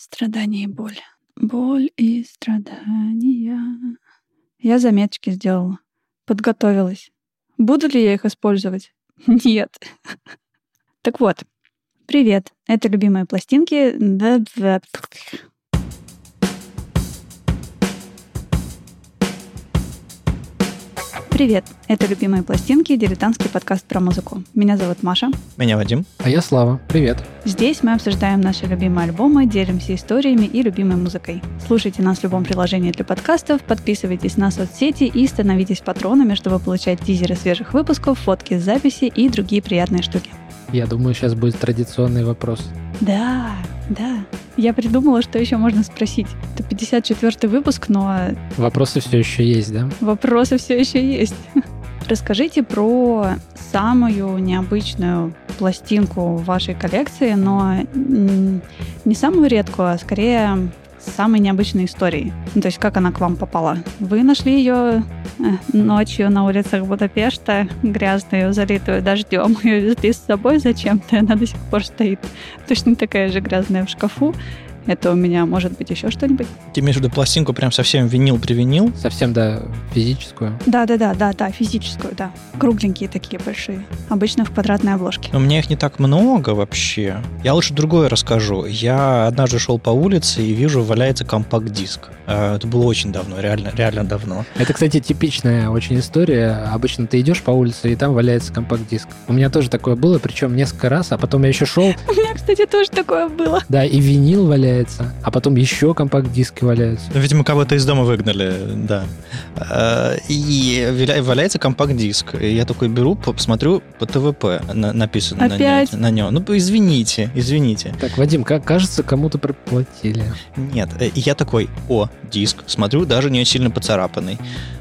страдания 0.00 0.64
и 0.64 0.66
боль. 0.66 0.98
Боль 1.36 1.90
и 1.96 2.24
страдания. 2.24 3.96
Я 4.58 4.78
заметочки 4.78 5.30
сделала. 5.30 5.78
Подготовилась. 6.24 7.10
Буду 7.58 7.88
ли 7.88 8.02
я 8.02 8.14
их 8.14 8.24
использовать? 8.24 8.92
Нет. 9.26 9.76
Так 11.02 11.20
вот, 11.20 11.44
привет. 12.06 12.52
Это 12.66 12.88
любимые 12.88 13.26
пластинки. 13.26 13.94
Привет! 21.36 21.66
Это 21.86 22.06
«Любимые 22.06 22.42
пластинки»— 22.42 22.96
дилетантский 22.96 23.50
подкаст 23.50 23.84
про 23.84 24.00
музыку. 24.00 24.42
Меня 24.54 24.78
зовут 24.78 25.02
Маша. 25.02 25.28
Меня 25.58 25.76
Вадим. 25.76 26.06
А 26.16 26.30
я 26.30 26.40
Слава. 26.40 26.80
Привет. 26.88 27.22
Здесь 27.44 27.82
мы 27.82 27.92
обсуждаем 27.92 28.40
наши 28.40 28.64
любимые 28.64 29.08
альбомы, 29.08 29.44
делимся 29.44 29.94
историями 29.94 30.46
и 30.46 30.62
любимой 30.62 30.96
музыкой. 30.96 31.42
Слушайте 31.66 32.00
нас 32.00 32.20
в 32.20 32.22
любом 32.22 32.46
приложении 32.46 32.90
для 32.90 33.04
подкастов, 33.04 33.60
подписывайтесь 33.64 34.38
на 34.38 34.50
соцсети 34.50 35.04
и 35.04 35.26
становитесь 35.26 35.80
патронами, 35.80 36.36
чтобы 36.36 36.58
получать 36.58 37.02
тизеры 37.02 37.36
свежих 37.36 37.74
выпусков, 37.74 38.18
фотки 38.18 38.58
с 38.58 38.62
записи 38.62 39.04
и 39.04 39.28
другие 39.28 39.60
приятные 39.60 40.00
штуки. 40.00 40.30
Я 40.72 40.86
думаю, 40.86 41.14
сейчас 41.14 41.34
будет 41.34 41.58
традиционный 41.58 42.24
вопрос. 42.24 42.66
Да, 43.00 43.52
да. 43.90 44.24
Я 44.56 44.72
придумала, 44.72 45.22
что 45.22 45.38
еще 45.38 45.56
можно 45.56 45.82
спросить. 45.82 46.26
Это 46.54 46.62
54 46.62 47.48
выпуск, 47.48 47.88
но... 47.88 48.16
Вопросы 48.56 49.00
все 49.00 49.18
еще 49.18 49.44
есть, 49.44 49.72
да? 49.72 49.88
Вопросы 50.00 50.58
все 50.58 50.78
еще 50.78 51.04
есть. 51.04 51.34
Расскажите 52.08 52.62
про 52.62 53.34
самую 53.72 54.38
необычную 54.38 55.34
пластинку 55.58 56.36
в 56.36 56.44
вашей 56.44 56.74
коллекции, 56.74 57.32
но 57.32 57.78
не 57.94 59.14
самую 59.14 59.48
редкую, 59.48 59.88
а 59.88 59.98
скорее 59.98 60.70
самой 61.16 61.40
необычной 61.40 61.84
историей. 61.84 62.32
Ну, 62.54 62.62
то 62.62 62.66
есть 62.66 62.78
как 62.78 62.96
она 62.96 63.12
к 63.12 63.20
вам 63.20 63.36
попала. 63.36 63.78
Вы 64.00 64.22
нашли 64.22 64.58
ее 64.58 65.04
ночью 65.72 66.30
на 66.30 66.44
улицах 66.44 66.84
Будапешта, 66.84 67.68
грязную, 67.82 68.52
залитую 68.52 69.02
дождем, 69.02 69.56
ее 69.62 69.80
везли 69.80 70.12
с 70.12 70.18
собой 70.18 70.58
зачем-то, 70.58 71.18
она 71.18 71.34
до 71.34 71.46
сих 71.46 71.58
пор 71.70 71.84
стоит 71.84 72.20
точно 72.68 72.96
такая 72.96 73.30
же 73.30 73.40
грязная 73.40 73.84
в 73.84 73.88
шкафу. 73.88 74.34
Это 74.86 75.10
у 75.12 75.14
меня 75.14 75.46
может 75.46 75.76
быть 75.76 75.90
еще 75.90 76.10
что-нибудь. 76.10 76.46
Ты 76.72 76.80
имеешь 76.80 76.96
в 76.96 77.00
виду 77.00 77.10
пластинку 77.10 77.52
прям 77.52 77.72
совсем 77.72 78.06
винил-привинил? 78.06 78.92
Совсем, 78.96 79.32
да, 79.32 79.62
физическую? 79.92 80.58
Да-да-да, 80.66 81.14
да, 81.14 81.32
да, 81.32 81.50
физическую, 81.50 82.14
да. 82.16 82.30
Кругленькие 82.58 83.08
такие 83.08 83.40
большие. 83.44 83.84
Обычно 84.08 84.44
в 84.44 84.52
квадратной 84.52 84.94
обложке. 84.94 85.30
Но 85.32 85.40
мне 85.40 85.58
их 85.58 85.68
не 85.68 85.76
так 85.76 85.98
много 85.98 86.50
вообще. 86.50 87.22
Я 87.42 87.54
лучше 87.54 87.74
другое 87.74 88.08
расскажу. 88.08 88.64
Я 88.64 89.26
однажды 89.26 89.58
шел 89.58 89.78
по 89.78 89.90
улице 89.90 90.42
и 90.42 90.52
вижу, 90.52 90.82
валяется 90.82 91.24
компакт-диск. 91.24 92.10
А, 92.26 92.56
это 92.56 92.66
было 92.66 92.84
очень 92.84 93.12
давно, 93.12 93.40
реально, 93.40 93.72
реально 93.76 94.04
давно. 94.04 94.44
Это, 94.56 94.72
кстати, 94.72 95.00
типичная 95.00 95.68
очень 95.68 95.98
история. 95.98 96.68
Обычно 96.72 97.06
ты 97.06 97.20
идешь 97.20 97.42
по 97.42 97.50
улице, 97.50 97.92
и 97.92 97.96
там 97.96 98.14
валяется 98.14 98.52
компакт-диск. 98.52 99.08
У 99.26 99.32
меня 99.32 99.50
тоже 99.50 99.68
такое 99.68 99.96
было, 99.96 100.18
причем 100.18 100.54
несколько 100.54 100.88
раз, 100.88 101.12
а 101.12 101.18
потом 101.18 101.42
я 101.42 101.48
еще 101.48 101.66
шел. 101.66 101.84
У 102.08 102.12
меня, 102.12 102.34
кстати, 102.34 102.66
тоже 102.66 102.90
такое 102.90 103.28
было. 103.28 103.62
Да, 103.68 103.84
и 103.84 104.00
винил 104.00 104.46
валяется 104.46 104.75
валяется, 104.76 105.12
а 105.22 105.30
потом 105.30 105.56
еще 105.56 105.94
компакт-диски 105.94 106.64
валяются. 106.64 107.06
Ну, 107.12 107.20
видимо, 107.20 107.44
кого-то 107.44 107.74
из 107.74 107.84
дома 107.86 108.04
выгнали, 108.04 108.52
да. 108.74 109.04
А, 109.56 110.16
и 110.28 111.20
валяется 111.22 111.58
компакт-диск. 111.58 112.34
И 112.40 112.54
я 112.54 112.64
такой 112.64 112.88
беру, 112.88 113.14
посмотрю 113.16 113.82
по 113.98 114.06
ТВП 114.06 114.62
написано 114.72 115.46
Опять? 115.46 115.92
На, 115.92 115.98
на 115.98 116.10
нем. 116.10 116.32
Ну, 116.32 116.44
извините, 116.56 117.30
извините. 117.34 117.94
Так, 118.00 118.18
Вадим, 118.18 118.44
как 118.44 118.64
кажется, 118.64 119.02
кому-то 119.02 119.38
проплатили. 119.38 120.24
Нет, 120.56 120.90
э, 121.00 121.10
я 121.14 121.34
такой, 121.34 121.68
о, 121.88 122.08
диск, 122.30 122.64
смотрю, 122.66 123.06
даже 123.06 123.30
не 123.30 123.44
сильно 123.44 123.70
поцарапанный 123.70 124.38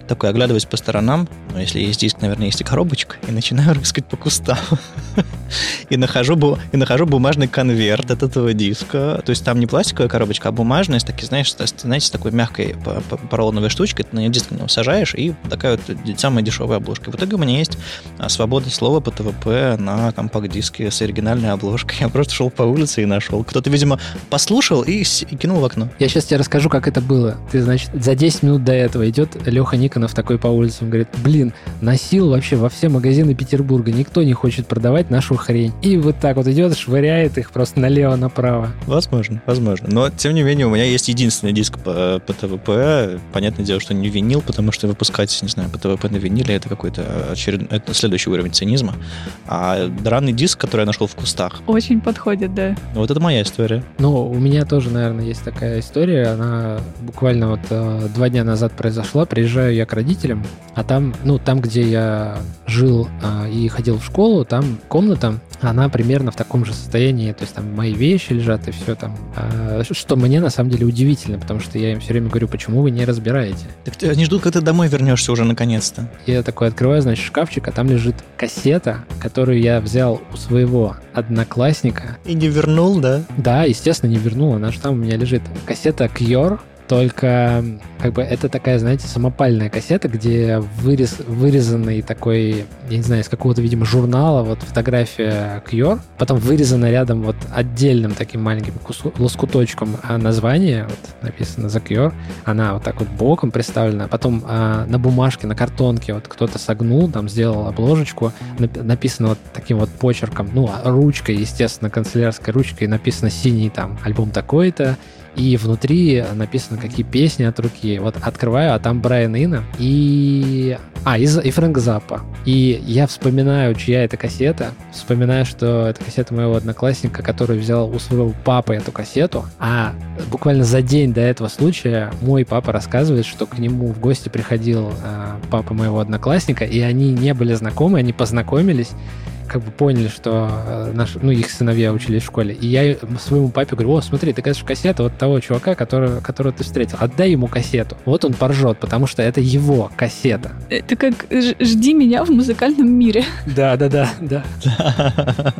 такой 0.07 0.29
оглядываюсь 0.29 0.65
по 0.65 0.77
сторонам, 0.77 1.27
ну, 1.51 1.59
если 1.59 1.79
есть 1.79 2.01
диск, 2.01 2.21
наверное, 2.21 2.47
есть 2.47 2.61
и 2.61 2.63
коробочка, 2.63 3.15
и 3.27 3.31
начинаю 3.31 3.73
рыскать 3.79 4.05
по 4.05 4.17
кустам. 4.17 4.57
и, 5.89 5.97
нахожу, 5.97 6.57
и 6.71 6.77
нахожу 6.77 7.05
бумажный 7.05 7.47
конверт 7.47 8.11
от 8.11 8.23
этого 8.23 8.53
диска. 8.53 9.21
То 9.25 9.29
есть 9.29 9.43
там 9.43 9.59
не 9.59 9.67
пластиковая 9.67 10.09
коробочка, 10.09 10.49
а 10.49 10.51
бумажная, 10.51 10.99
с 10.99 11.03
такой, 11.03 11.25
знаешь, 11.25 11.53
знаете, 11.53 12.07
с 12.07 12.09
такой 12.09 12.31
мягкой 12.31 12.75
поролоновой 13.29 13.69
штучкой, 13.69 14.05
ты 14.05 14.15
на 14.15 14.19
нее 14.19 14.29
диск 14.29 14.51
на 14.51 14.57
него 14.57 14.67
сажаешь, 14.67 15.15
и 15.15 15.33
такая 15.49 15.79
вот 15.87 16.19
самая 16.19 16.43
дешевая 16.43 16.77
обложка. 16.77 17.11
В 17.11 17.15
итоге 17.15 17.35
у 17.35 17.39
меня 17.39 17.57
есть 17.57 17.77
а, 18.17 18.29
свободное 18.29 18.71
слово 18.71 18.99
по 18.99 19.11
ТВП 19.11 19.77
на 19.77 20.11
компакт-диске 20.11 20.91
с 20.91 21.01
оригинальной 21.01 21.51
обложкой. 21.51 21.97
Я 22.01 22.09
просто 22.09 22.33
шел 22.33 22.49
по 22.49 22.63
улице 22.63 23.03
и 23.03 23.05
нашел. 23.05 23.43
Кто-то, 23.43 23.69
видимо, 23.69 23.99
послушал 24.29 24.81
и, 24.81 25.03
и 25.03 25.35
кинул 25.35 25.59
в 25.59 25.65
окно. 25.65 25.89
Я 25.99 26.09
сейчас 26.09 26.25
тебе 26.25 26.37
расскажу, 26.37 26.69
как 26.69 26.87
это 26.87 27.01
было. 27.01 27.37
Ты, 27.51 27.61
значит, 27.61 27.89
за 27.93 28.15
10 28.15 28.43
минут 28.43 28.63
до 28.63 28.73
этого 28.73 29.09
идет 29.09 29.35
Леха 29.45 29.77
Ник 29.77 29.94
Никонов 29.95 30.13
такой 30.13 30.37
по 30.37 30.47
улице, 30.47 30.79
он 30.81 30.89
говорит, 30.89 31.07
блин, 31.23 31.53
носил 31.79 32.29
вообще 32.29 32.57
во 32.57 32.67
все 32.67 32.89
магазины 32.89 33.33
Петербурга, 33.33 33.93
никто 33.93 34.23
не 34.23 34.33
хочет 34.33 34.67
продавать 34.67 35.09
нашу 35.09 35.35
хрень. 35.35 35.71
И 35.81 35.95
вот 35.95 36.19
так 36.19 36.35
вот 36.35 36.47
идет, 36.47 36.77
швыряет 36.77 37.37
их 37.37 37.51
просто 37.51 37.79
налево-направо. 37.79 38.71
Возможно, 38.87 39.41
возможно. 39.45 39.87
Но, 39.89 40.09
тем 40.09 40.33
не 40.33 40.43
менее, 40.43 40.67
у 40.67 40.69
меня 40.69 40.83
есть 40.83 41.07
единственный 41.07 41.53
диск 41.53 41.79
по, 41.79 42.21
по 42.25 42.33
ТВП. 42.33 43.21
Понятное 43.31 43.65
дело, 43.65 43.79
что 43.79 43.93
не 43.93 44.09
винил, 44.09 44.41
потому 44.41 44.73
что 44.73 44.87
выпускать, 44.87 45.37
не 45.41 45.47
знаю, 45.47 45.69
по 45.69 45.77
ТВП 45.77 46.09
на 46.09 46.17
виниле 46.17 46.55
это 46.55 46.67
какой-то 46.67 47.29
очеред... 47.31 47.71
это 47.71 47.93
следующий 47.93 48.29
уровень 48.29 48.51
цинизма. 48.51 48.95
А 49.47 49.87
дранный 49.87 50.33
диск, 50.33 50.59
который 50.59 50.81
я 50.81 50.87
нашел 50.87 51.07
в 51.07 51.15
кустах. 51.15 51.61
Очень 51.67 52.01
подходит, 52.01 52.53
да. 52.53 52.75
Вот 52.93 53.09
это 53.11 53.21
моя 53.21 53.43
история. 53.43 53.81
Ну, 53.97 54.29
у 54.29 54.35
меня 54.35 54.65
тоже, 54.65 54.89
наверное, 54.89 55.23
есть 55.23 55.43
такая 55.43 55.79
история. 55.79 56.27
Она 56.27 56.79
буквально 56.99 57.51
вот 57.51 57.61
э, 57.69 58.09
два 58.13 58.27
дня 58.27 58.43
назад 58.43 58.73
произошла. 58.73 59.25
Приезжаю 59.25 59.73
я 59.73 59.84
к 59.85 59.93
родителям, 59.93 60.43
а 60.73 60.83
там, 60.83 61.13
ну, 61.23 61.39
там, 61.39 61.61
где 61.61 61.81
я 61.83 62.37
жил 62.65 63.07
а, 63.23 63.47
и 63.47 63.67
ходил 63.67 63.99
в 63.99 64.05
школу, 64.05 64.45
там 64.45 64.77
комната, 64.87 65.39
она 65.61 65.89
примерно 65.89 66.31
в 66.31 66.35
таком 66.35 66.65
же 66.65 66.73
состоянии, 66.73 67.31
то 67.31 67.43
есть 67.43 67.53
там 67.55 67.73
мои 67.73 67.93
вещи 67.93 68.33
лежат 68.33 68.67
и 68.67 68.71
все 68.71 68.95
там, 68.95 69.15
а, 69.35 69.83
что 69.89 70.15
мне 70.15 70.39
на 70.39 70.49
самом 70.49 70.69
деле 70.69 70.85
удивительно, 70.85 71.39
потому 71.39 71.59
что 71.59 71.77
я 71.77 71.93
им 71.93 71.99
все 71.99 72.13
время 72.13 72.29
говорю, 72.29 72.47
почему 72.47 72.81
вы 72.81 72.91
не 72.91 73.05
разбираете. 73.05 73.65
Так 73.83 73.95
они 74.03 74.25
ждут, 74.25 74.41
когда 74.41 74.59
ты 74.59 74.65
домой 74.65 74.87
вернешься 74.87 75.31
уже 75.31 75.43
наконец-то. 75.43 76.09
Я 76.25 76.43
такой 76.43 76.67
открываю, 76.67 77.01
значит, 77.01 77.25
шкафчик, 77.25 77.67
а 77.67 77.71
там 77.71 77.89
лежит 77.89 78.15
кассета, 78.37 79.05
которую 79.19 79.59
я 79.59 79.79
взял 79.79 80.21
у 80.33 80.37
своего 80.37 80.97
одноклассника. 81.13 82.17
И 82.25 82.33
не 82.33 82.47
вернул, 82.47 82.99
да? 82.99 83.23
Да, 83.37 83.63
естественно, 83.63 84.09
не 84.09 84.17
вернул, 84.17 84.53
она 84.53 84.71
же 84.71 84.79
там 84.79 84.93
у 84.93 84.97
меня 84.97 85.17
лежит. 85.17 85.41
Кассета 85.65 86.05
Cure 86.05 86.59
только 86.87 87.63
как 87.99 88.13
бы 88.13 88.21
это 88.21 88.49
такая, 88.49 88.77
знаете, 88.79 89.07
самопальная 89.07 89.69
кассета, 89.69 90.07
где 90.07 90.59
вырез, 90.59 91.17
вырезанный 91.25 92.01
такой, 92.01 92.65
я 92.89 92.97
не 92.97 93.03
знаю, 93.03 93.23
из 93.23 93.29
какого-то, 93.29 93.61
видимо, 93.61 93.85
журнала, 93.85 94.43
вот 94.43 94.59
фотография 94.61 95.63
Кьор, 95.69 95.99
потом 96.17 96.37
вырезано 96.37 96.91
рядом 96.91 97.23
вот 97.23 97.35
отдельным 97.53 98.13
таким 98.13 98.43
маленьким 98.43 98.73
кусу, 98.73 99.13
лоскуточком 99.17 99.97
а 100.03 100.17
название, 100.17 100.83
вот 100.83 100.99
написано 101.21 101.69
за 101.69 101.79
Кьор, 101.79 102.13
она 102.43 102.73
вот 102.73 102.83
так 102.83 102.99
вот 102.99 103.09
боком 103.09 103.51
представлена, 103.51 104.07
потом 104.07 104.43
а, 104.47 104.85
на 104.85 104.99
бумажке, 104.99 105.47
на 105.47 105.55
картонке 105.55 106.13
вот 106.13 106.27
кто-то 106.27 106.59
согнул, 106.59 107.09
там 107.09 107.29
сделал 107.29 107.67
обложечку, 107.67 108.33
написано 108.59 109.29
вот 109.29 109.39
таким 109.53 109.79
вот 109.79 109.89
почерком, 109.89 110.49
ну, 110.53 110.69
ручкой, 110.83 111.35
естественно, 111.35 111.89
канцелярской 111.89 112.53
ручкой 112.53 112.87
написано 112.87 113.31
синий 113.31 113.69
там 113.69 113.97
альбом 114.03 114.29
такой-то, 114.29 114.97
и 115.35 115.57
внутри 115.57 116.23
написано, 116.33 116.79
какие 116.79 117.05
песни 117.05 117.43
от 117.43 117.59
руки. 117.59 117.99
Вот 117.99 118.15
открываю, 118.21 118.73
а 118.73 118.79
там 118.79 119.01
Брайан 119.01 119.35
Ина 119.35 119.63
и... 119.79 120.77
А, 121.03 121.19
и, 121.19 121.25
и 121.25 121.51
Фрэнк 121.51 121.77
Заппа. 121.77 122.21
И 122.45 122.81
я 122.83 123.05
вспоминаю, 123.05 123.75
чья 123.75 124.03
это 124.03 124.17
кассета. 124.17 124.71
Вспоминаю, 124.91 125.45
что 125.45 125.87
это 125.87 126.03
кассета 126.03 126.33
моего 126.33 126.55
одноклассника, 126.55 127.21
который 127.21 127.59
взял 127.59 127.87
у 127.87 127.99
своего 127.99 128.33
папы 128.43 128.73
эту 128.73 128.91
кассету. 128.91 129.45
А 129.59 129.93
буквально 130.31 130.63
за 130.63 130.81
день 130.81 131.13
до 131.13 131.21
этого 131.21 131.47
случая 131.47 132.11
мой 132.21 132.43
папа 132.43 132.71
рассказывает, 132.71 133.25
что 133.27 133.45
к 133.45 133.59
нему 133.59 133.93
в 133.93 133.99
гости 133.99 134.29
приходил 134.29 134.89
э, 135.03 135.35
папа 135.51 135.75
моего 135.75 135.99
одноклассника, 135.99 136.65
и 136.65 136.79
они 136.79 137.11
не 137.11 137.35
были 137.35 137.53
знакомы, 137.53 137.99
они 137.99 138.11
познакомились 138.11 138.89
как 139.47 139.63
бы 139.63 139.71
поняли, 139.71 140.07
что 140.07 140.49
э, 140.65 140.91
наш, 140.93 141.15
ну, 141.15 141.31
их 141.31 141.49
сыновья 141.49 141.93
учились 141.93 142.23
в 142.23 142.25
школе. 142.25 142.53
И 142.53 142.67
я 142.67 142.95
своему 143.19 143.49
папе 143.49 143.75
говорю, 143.75 143.93
о, 143.93 144.01
смотри, 144.01 144.33
ты 144.33 144.41
кажется 144.41 144.65
кассета 144.65 145.03
вот 145.03 145.17
того 145.17 145.39
чувака, 145.39 145.75
который, 145.75 146.21
которого 146.21 146.53
ты 146.53 146.63
встретил. 146.63 146.97
Отдай 146.99 147.31
ему 147.31 147.47
кассету. 147.47 147.97
Вот 148.05 148.25
он 148.25 148.33
поржет, 148.33 148.79
потому 148.79 149.07
что 149.07 149.21
это 149.21 149.41
его 149.41 149.91
кассета. 149.95 150.53
Это 150.69 150.95
как 150.95 151.13
«Жди 151.31 151.93
меня 151.93 152.23
в 152.23 152.29
музыкальном 152.29 152.91
мире». 152.91 153.23
Да, 153.45 153.77
да, 153.77 153.89
да, 153.89 154.09
да. 154.19 154.43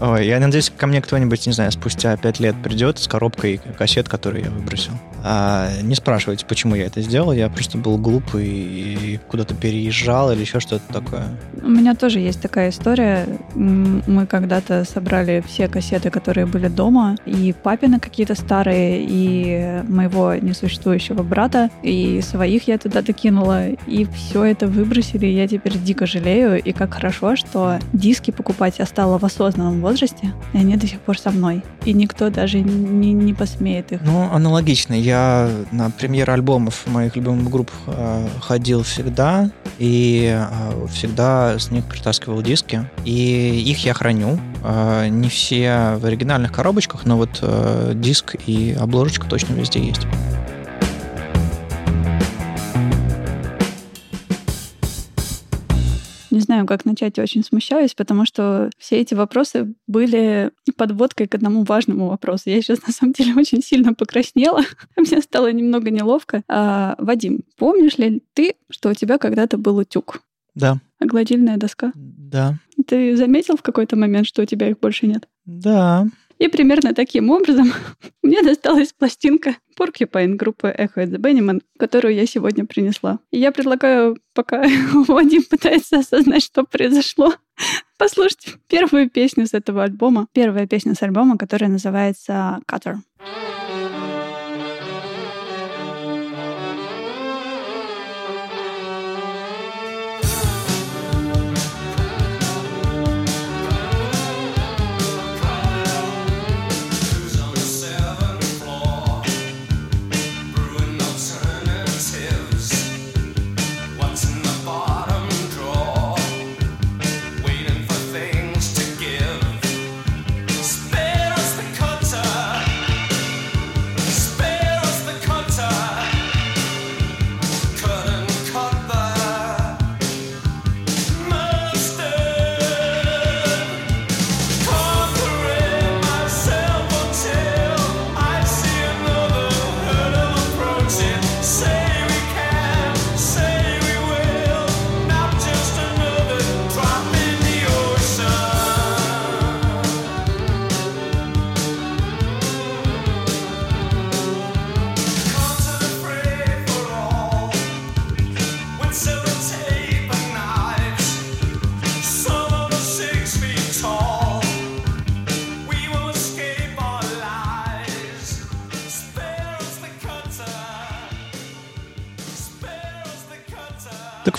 Ой, 0.00 0.26
я 0.26 0.40
надеюсь, 0.40 0.72
ко 0.76 0.86
мне 0.86 1.00
кто-нибудь, 1.00 1.46
не 1.46 1.52
знаю, 1.52 1.72
спустя 1.72 2.16
пять 2.16 2.40
лет 2.40 2.54
придет 2.62 2.98
с 2.98 3.08
коробкой 3.08 3.60
кассет, 3.76 4.08
которую 4.08 4.44
я 4.44 4.50
выбросил. 4.50 4.92
А, 5.22 5.70
не 5.82 5.94
спрашивайте, 5.94 6.44
почему 6.46 6.74
я 6.74 6.86
это 6.86 7.00
сделал. 7.00 7.32
Я 7.32 7.48
просто 7.48 7.78
был 7.78 7.96
глупый 7.96 8.46
и 8.46 9.20
куда-то 9.28 9.54
переезжал 9.54 10.30
или 10.30 10.40
еще 10.40 10.60
что-то 10.60 10.92
такое. 10.92 11.28
У 11.62 11.68
меня 11.68 11.94
тоже 11.94 12.20
есть 12.20 12.40
такая 12.42 12.70
история. 12.70 13.23
Мы 13.54 14.26
когда-то 14.26 14.84
собрали 14.84 15.42
все 15.46 15.68
кассеты, 15.68 16.10
которые 16.10 16.46
были 16.46 16.68
дома, 16.68 17.16
и 17.26 17.54
папины 17.62 17.98
какие-то 17.98 18.34
старые, 18.34 19.04
и 19.08 19.82
моего 19.88 20.34
несуществующего 20.34 21.22
брата, 21.22 21.70
и 21.82 22.20
своих 22.22 22.68
я 22.68 22.78
туда 22.78 23.02
докинула, 23.02 23.68
и 23.68 24.06
все 24.06 24.44
это 24.44 24.66
выбросили, 24.66 25.26
и 25.26 25.34
я 25.34 25.48
теперь 25.48 25.78
дико 25.78 26.06
жалею, 26.06 26.62
и 26.62 26.72
как 26.72 26.94
хорошо, 26.94 27.36
что 27.36 27.78
диски 27.92 28.30
покупать 28.30 28.78
я 28.78 28.86
стала 28.86 29.18
в 29.18 29.24
осознанном 29.24 29.80
возрасте, 29.80 30.32
и 30.52 30.58
они 30.58 30.76
до 30.76 30.86
сих 30.86 31.00
пор 31.00 31.18
со 31.18 31.30
мной. 31.30 31.62
И 31.84 31.92
никто 31.92 32.30
даже 32.30 32.60
не, 32.60 33.12
не 33.12 33.34
посмеет 33.34 33.92
их. 33.92 34.00
Ну, 34.02 34.28
аналогично. 34.32 34.94
Я 34.94 35.50
на 35.72 35.90
премьеры 35.90 36.32
альбомов 36.32 36.86
моих 36.86 37.16
любимых 37.16 37.50
групп 37.50 37.70
э, 37.86 38.26
ходил 38.40 38.82
всегда, 38.82 39.50
и 39.78 40.34
э, 40.34 40.86
всегда 40.92 41.58
с 41.58 41.70
них 41.70 41.84
притаскивал 41.84 42.42
диски. 42.42 42.88
И 43.04 43.13
их 43.14 43.84
я 43.84 43.94
храню. 43.94 44.38
Э, 44.62 45.08
не 45.08 45.28
все 45.28 45.96
в 45.96 46.04
оригинальных 46.04 46.52
коробочках, 46.52 47.04
но 47.04 47.16
вот 47.16 47.38
э, 47.42 47.92
диск 47.94 48.36
и 48.46 48.76
обложечка 48.78 49.28
точно 49.28 49.54
везде 49.54 49.80
есть. 49.80 50.06
Не 56.34 56.40
знаю, 56.40 56.66
как 56.66 56.84
начать, 56.84 57.16
очень 57.20 57.44
смущаюсь, 57.44 57.94
потому 57.94 58.26
что 58.26 58.68
все 58.76 59.00
эти 59.00 59.14
вопросы 59.14 59.72
были 59.86 60.50
подводкой 60.76 61.28
к 61.28 61.34
одному 61.36 61.62
важному 61.62 62.08
вопросу. 62.08 62.50
Я 62.50 62.60
сейчас, 62.60 62.84
на 62.84 62.92
самом 62.92 63.12
деле, 63.12 63.34
очень 63.36 63.62
сильно 63.62 63.94
покраснела. 63.94 64.62
Мне 64.96 65.22
стало 65.22 65.52
немного 65.52 65.90
неловко. 65.90 66.42
А, 66.48 66.96
Вадим, 66.98 67.44
помнишь 67.56 67.98
ли 67.98 68.20
ты, 68.32 68.56
что 68.68 68.88
у 68.90 68.94
тебя 68.94 69.18
когда-то 69.18 69.58
был 69.58 69.76
утюг? 69.76 70.22
Да. 70.56 70.80
А 71.00 71.06
гладильная 71.06 71.56
доска? 71.56 71.92
Да. 71.94 72.58
Ты 72.86 73.16
заметил 73.16 73.56
в 73.56 73.62
какой-то 73.62 73.96
момент, 73.96 74.26
что 74.26 74.42
у 74.42 74.46
тебя 74.46 74.68
их 74.68 74.78
больше 74.78 75.06
нет? 75.06 75.28
Да. 75.44 76.06
И 76.38 76.48
примерно 76.48 76.94
таким 76.94 77.30
образом 77.30 77.72
мне 78.22 78.42
досталась 78.42 78.92
пластинка 78.92 79.56
Porcupine 79.78 80.34
группы 80.34 80.68
Echo 80.68 80.96
and 80.96 81.10
the 81.10 81.18
Bunnymen, 81.18 81.60
которую 81.78 82.14
я 82.14 82.26
сегодня 82.26 82.64
принесла. 82.64 83.18
И 83.30 83.38
я 83.38 83.52
предлагаю, 83.52 84.18
пока 84.34 84.62
Вадим 84.92 85.42
пытается 85.44 85.98
осознать, 85.98 86.42
что 86.42 86.64
произошло, 86.64 87.34
послушать 87.98 88.56
первую 88.68 89.10
песню 89.10 89.46
с 89.46 89.54
этого 89.54 89.84
альбома. 89.84 90.26
Первая 90.32 90.66
песня 90.66 90.94
с 90.94 91.02
альбома, 91.02 91.38
которая 91.38 91.70
называется 91.70 92.60
«Cutter». 92.66 92.96
Так 93.18 93.63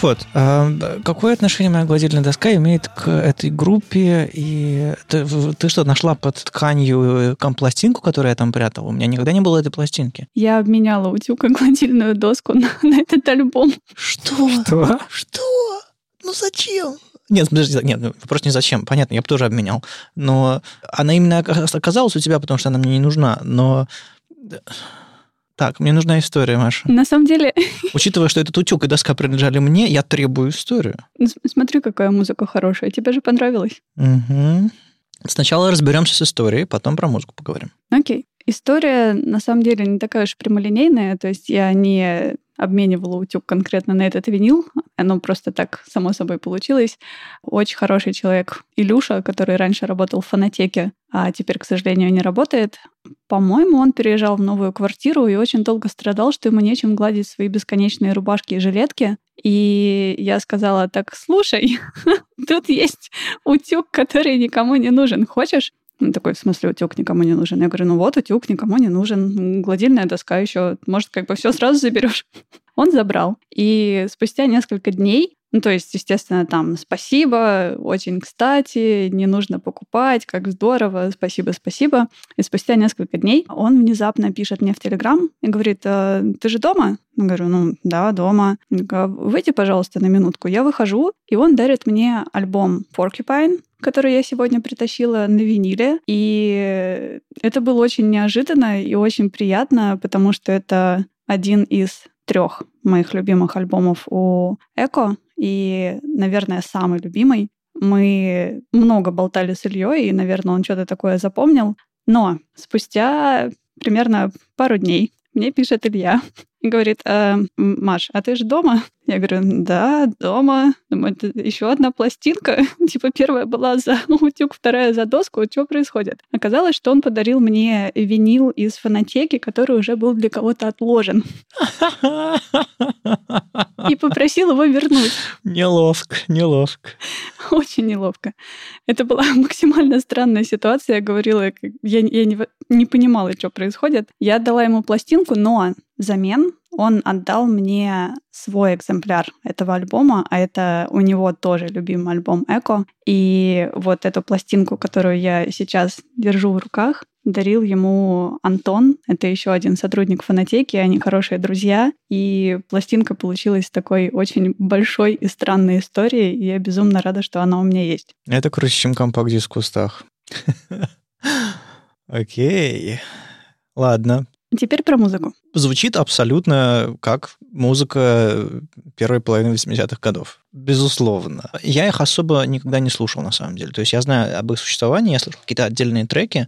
вот, 0.06 0.28
а, 0.34 0.72
какое 1.04 1.34
отношение 1.34 1.72
моя 1.72 1.86
гладильная 1.86 2.24
доска 2.24 2.54
имеет 2.56 2.88
к 2.88 3.10
этой 3.10 3.50
группе? 3.50 4.30
И 4.31 4.94
ты, 5.07 5.25
ты 5.57 5.69
что, 5.69 5.84
нашла 5.84 6.13
под 6.13 6.36
тканью 6.36 7.36
компластинку, 7.40 8.02
которую 8.02 8.30
я 8.30 8.36
там 8.36 8.52
прятала? 8.52 8.88
У 8.88 8.92
меня 8.92 9.07
никогда 9.07 9.31
не 9.31 9.42
было 9.42 9.57
этой 9.57 9.72
пластинки. 9.72 10.28
Я 10.36 10.60
обменяла 10.60 11.10
утюг 11.10 11.44
и 11.44 11.48
гладильную 11.48 12.16
доску 12.16 12.54
на, 12.57 12.69
на 12.84 13.02
этот 13.02 13.28
альбом. 13.28 13.74
Что? 13.96 14.48
Что? 14.50 15.00
Что? 15.10 15.81
Ну 16.24 16.34
зачем? 16.34 16.96
Нет, 17.30 17.50
подожди, 17.50 17.80
нет, 17.81 18.00
ну, 18.00 18.13
вопрос 18.22 18.46
не 18.46 18.52
зачем. 18.52 18.86
Понятно, 18.86 19.16
я 19.16 19.22
бы 19.22 19.28
тоже 19.28 19.46
обменял. 19.46 19.84
Но 20.16 20.62
она 20.92 21.13
именно 21.13 21.40
оказалась 21.40 22.16
у 22.16 22.19
тебя, 22.19 22.40
потому 22.40 22.60
что 22.60 22.69
она 22.69 22.78
мне 22.78 22.94
не 22.94 23.00
нужна. 23.00 23.40
Но 23.44 23.88
так, 25.56 25.80
мне 25.80 25.94
нужна 25.94 26.19
история, 26.19 26.57
Маша. 26.57 26.90
На 26.90 27.06
самом 27.06 27.25
деле... 27.25 27.54
Учитывая, 27.94 28.28
что 28.28 28.42
этот 28.42 28.57
утюг 28.57 28.84
и 28.84 28.88
доска 28.88 29.13
принадлежали 29.16 29.60
мне, 29.60 29.88
я 29.88 30.04
требую 30.04 30.50
историю. 30.50 30.98
Смотри, 31.46 31.81
какая 31.81 32.12
музыка 32.12 32.46
хорошая. 32.46 32.92
Тебе 32.92 33.13
же 33.13 33.22
понравилось. 33.22 33.81
Угу. 33.98 34.69
Сначала 35.28 35.72
разберемся 35.72 36.16
с 36.16 36.22
историей, 36.22 36.66
потом 36.66 36.96
про 36.96 37.07
музыку 37.07 37.34
поговорим. 37.36 37.72
Окей. 37.90 38.25
История, 38.46 39.13
на 39.13 39.40
самом 39.40 39.63
деле, 39.63 39.86
не 39.86 39.98
такая 39.98 40.24
уж 40.24 40.38
прямолинейная. 40.38 41.18
То 41.18 41.30
есть 41.30 41.50
я 41.50 41.74
не 41.74 42.36
обменивала 42.57 43.18
утюг 43.18 43.46
конкретно 43.46 43.94
на 43.94 44.07
этот 44.07 44.28
винил. 44.28 44.66
Оно 44.96 45.19
просто 45.19 45.52
так 45.52 45.84
само 45.88 46.13
собой 46.13 46.38
получилось. 46.38 46.98
Очень 47.42 47.78
хороший 47.78 48.13
человек 48.13 48.63
Илюша, 48.75 49.22
который 49.22 49.56
раньше 49.56 49.86
работал 49.86 50.22
в 50.22 50.28
фонотеке, 50.28 50.92
а 51.12 51.31
теперь, 51.31 51.60
к 51.60 51.66
сожалению, 51.66 52.12
не 52.12 52.22
работает. 52.22 52.78
По-моему, 53.28 53.78
он 53.78 53.92
переезжал 53.92 54.38
в 54.38 54.42
новую 54.42 54.74
квартиру 54.74 55.28
и 55.28 55.36
очень 55.36 55.63
долго 55.63 55.88
страдал, 55.90 56.31
что 56.31 56.50
ему 56.50 56.59
нечем 56.59 56.95
гладить 56.95 57.28
свои 57.28 57.47
бесконечные 57.47 58.14
рубашки 58.14 58.56
и 58.56 58.59
жилетки. 58.59 59.18
И 59.42 60.16
я 60.18 60.40
сказала, 60.40 60.88
так, 60.90 61.16
слушай, 61.16 61.80
тут 62.47 62.69
есть 62.69 63.12
утюг, 63.44 63.90
который 63.92 64.38
никому 64.38 64.76
не 64.76 64.92
нужен. 64.92 65.26
Хочешь? 65.26 65.71
Он 65.99 66.11
такой, 66.11 66.33
в 66.33 66.37
смысле, 66.37 66.69
утюг 66.69 66.97
никому 66.97 67.23
не 67.23 67.33
нужен? 67.33 67.61
Я 67.61 67.68
говорю, 67.68 67.85
ну 67.85 67.97
вот, 67.97 68.18
утюг 68.18 68.49
никому 68.49 68.78
не 68.78 68.90
нужен. 68.90 69.61
Гладильная 69.61 70.06
доска 70.06 70.40
еще, 70.40 70.78
может, 70.87 71.09
как 71.09 71.28
бы 71.28 71.35
все 71.35 71.52
сразу 71.52 71.80
заберешь. 71.80 72.25
Он 72.75 72.92
забрал. 72.92 73.37
И 73.56 74.06
спустя 74.09 74.45
несколько 74.45 74.92
дней 74.92 75.37
ну, 75.56 75.61
то 75.61 75.69
есть, 75.69 75.94
естественно, 75.94 76.45
там 76.45 76.75
спасибо, 76.75 77.78
очень 77.78 78.19
кстати, 78.19 79.07
не 79.07 79.25
нужно 79.25 79.57
покупать, 79.57 80.25
как 80.25 80.49
здорово, 80.49 81.11
спасибо, 81.14 81.52
спасибо. 81.52 82.09
И 82.35 82.42
спустя 82.42 82.75
несколько 82.75 83.18
дней 83.18 83.45
он 83.47 83.80
внезапно 83.80 84.33
пишет 84.33 84.61
мне 84.61 84.73
в 84.73 84.81
Телеграм 84.81 85.30
и 85.42 85.47
говорит, 85.47 85.83
«Э, 85.85 86.21
ты 86.42 86.49
же 86.49 86.59
дома? 86.59 86.97
Я 87.16 87.23
говорю, 87.23 87.47
ну 87.47 87.73
да, 87.85 88.11
дома. 88.11 88.57
Выйди, 88.69 89.54
пожалуйста, 89.54 90.02
на 90.02 90.07
минутку. 90.07 90.49
Я 90.49 90.61
выхожу, 90.61 91.14
и 91.25 91.37
он 91.37 91.56
дарит 91.56 91.85
мне 91.85 92.25
альбом 92.33 92.83
Porcupine, 92.94 93.61
который 93.85 94.13
я 94.13 94.23
сегодня 94.23 94.61
притащила 94.61 95.27
на 95.27 95.42
виниле. 95.42 95.99
И 96.07 97.19
это 97.44 97.61
было 97.61 97.83
очень 97.83 98.09
неожиданно 98.09 98.81
и 98.81 98.95
очень 98.95 99.30
приятно, 99.30 99.99
потому 100.01 100.33
что 100.33 100.51
это 100.51 101.06
один 101.27 101.63
из 101.65 102.06
трех 102.25 102.63
моих 102.83 103.13
любимых 103.13 103.56
альбомов 103.56 104.07
у 104.09 104.57
Эко, 104.75 105.18
и, 105.37 105.99
наверное, 106.01 106.63
самый 106.65 106.99
любимый. 106.99 107.49
Мы 107.80 108.63
много 108.71 109.11
болтали 109.11 109.54
с 109.54 109.65
Ильей, 109.65 110.09
и, 110.09 110.13
наверное, 110.13 110.56
он 110.56 110.63
что-то 110.63 110.87
такое 110.87 111.19
запомнил. 111.19 111.77
Но 112.07 112.39
спустя 112.56 113.51
примерно 113.80 114.31
пару 114.56 114.80
дней 114.80 115.11
мне 115.35 115.51
пишет 115.51 115.85
Илья 115.85 116.21
и 116.62 116.69
говорит, 116.69 117.02
э, 117.06 117.38
Маш, 117.57 118.09
а 118.14 118.21
ты 118.21 118.35
же 118.35 118.44
дома? 118.44 118.83
Я 119.07 119.18
говорю, 119.18 119.42
да, 119.44 120.07
дома. 120.19 120.74
Думаю, 120.90 121.14
это 121.14 121.28
еще 121.40 121.71
одна 121.71 121.92
пластинка. 121.92 122.64
типа 122.90 123.12
первая 123.14 123.45
была 123.45 123.78
за 123.78 124.00
утюг, 124.07 124.56
вторая 124.56 124.94
за 124.94 125.06
доску. 125.06 125.44
Что 125.50 125.66
происходит? 125.66 126.21
Оказалось, 126.31 126.76
что 126.76 126.92
он 126.92 127.02
подарил 127.02 127.40
мне 127.40 127.92
винил 127.94 128.50
из 128.50 128.78
фонотеки, 128.78 129.38
который 129.38 129.78
уже 129.78 129.95
был 129.95 130.14
для 130.14 130.30
кого-то 130.30 130.68
отложен. 130.68 131.24
И 133.90 133.95
попросил 133.95 134.52
его 134.52 134.66
вернуть. 134.66 135.12
Неловко, 135.44 136.16
неловко. 136.28 136.90
Очень 137.52 137.85
неловко. 137.85 138.33
Это 138.88 139.06
была 139.06 139.24
максимально 139.35 140.00
странная 140.00 140.44
ситуация. 140.44 140.95
Я 140.95 141.02
говорила, 141.02 141.44
я, 141.83 142.00
я 142.00 142.26
не, 142.26 142.40
не 142.69 142.85
понимала, 142.88 143.33
что 143.33 143.52
происходит. 143.52 144.09
Я 144.19 144.38
отдала 144.38 144.64
ему 144.64 144.81
пластинку, 144.81 145.35
но 145.35 145.76
взамен 145.97 146.52
он 146.78 147.02
отдал 147.06 147.45
мне 147.45 148.14
свой 148.31 148.75
экземпляр 148.75 149.28
этого 149.44 149.75
альбома, 149.75 150.25
а 150.30 150.40
это 150.40 150.87
у 150.90 150.99
него 150.99 151.31
тоже 151.33 151.68
любимый 151.68 152.14
альбом 152.14 152.45
«Эко». 152.47 152.85
И 153.06 153.69
вот 153.73 154.06
эту 154.06 154.21
пластинку, 154.21 154.78
которую 154.78 155.19
я 155.19 155.49
сейчас 155.52 156.02
держу 156.18 156.52
в 156.52 156.57
руках, 156.57 157.06
дарил 157.23 157.61
ему 157.61 158.40
Антон. 158.44 158.97
Это 159.07 159.28
еще 159.28 159.52
один 159.52 159.78
сотрудник 159.78 160.21
фонотеки, 160.21 160.75
они 160.75 160.99
хорошие 160.99 161.40
друзья. 161.40 161.92
И 162.09 162.59
пластинка 162.69 163.16
получилась 163.16 163.69
такой 163.69 164.09
очень 164.09 164.54
большой 164.59 165.14
и 165.14 165.28
странной 165.28 165.80
историей, 165.80 166.35
и 166.35 166.45
я 166.45 166.59
безумно 166.59 167.02
рада, 167.02 167.21
что 167.21 167.42
она 167.42 167.59
у 167.59 167.64
меня 167.64 167.83
есть. 167.83 168.16
Это 168.28 168.49
круче, 168.49 168.75
чем 168.75 168.94
компакт-диск 168.94 169.49
в 169.49 169.54
кустах. 169.54 170.04
Окей. 172.07 172.99
Ладно, 173.75 174.25
Теперь 174.59 174.83
про 174.83 174.97
музыку. 174.97 175.33
Звучит 175.54 175.95
абсолютно 175.95 176.95
как 177.00 177.38
музыка 177.52 178.47
первой 178.95 179.19
половины 179.19 179.54
80-х 179.54 179.97
годов. 180.02 180.40
Безусловно. 180.52 181.50
Я 181.64 181.88
их 181.88 182.00
особо 182.00 182.44
никогда 182.45 182.80
не 182.80 182.90
слушал, 182.90 183.21
на 183.21 183.31
самом 183.31 183.57
деле. 183.57 183.71
То 183.71 183.81
есть 183.81 183.94
я 183.94 184.02
знаю 184.02 184.40
об 184.40 184.52
их 184.54 184.59
существовании, 184.59 185.14
я 185.14 185.19
слышал 185.19 185.42
какие-то 185.42 185.66
отдельные 185.66 186.06
треки, 186.06 186.47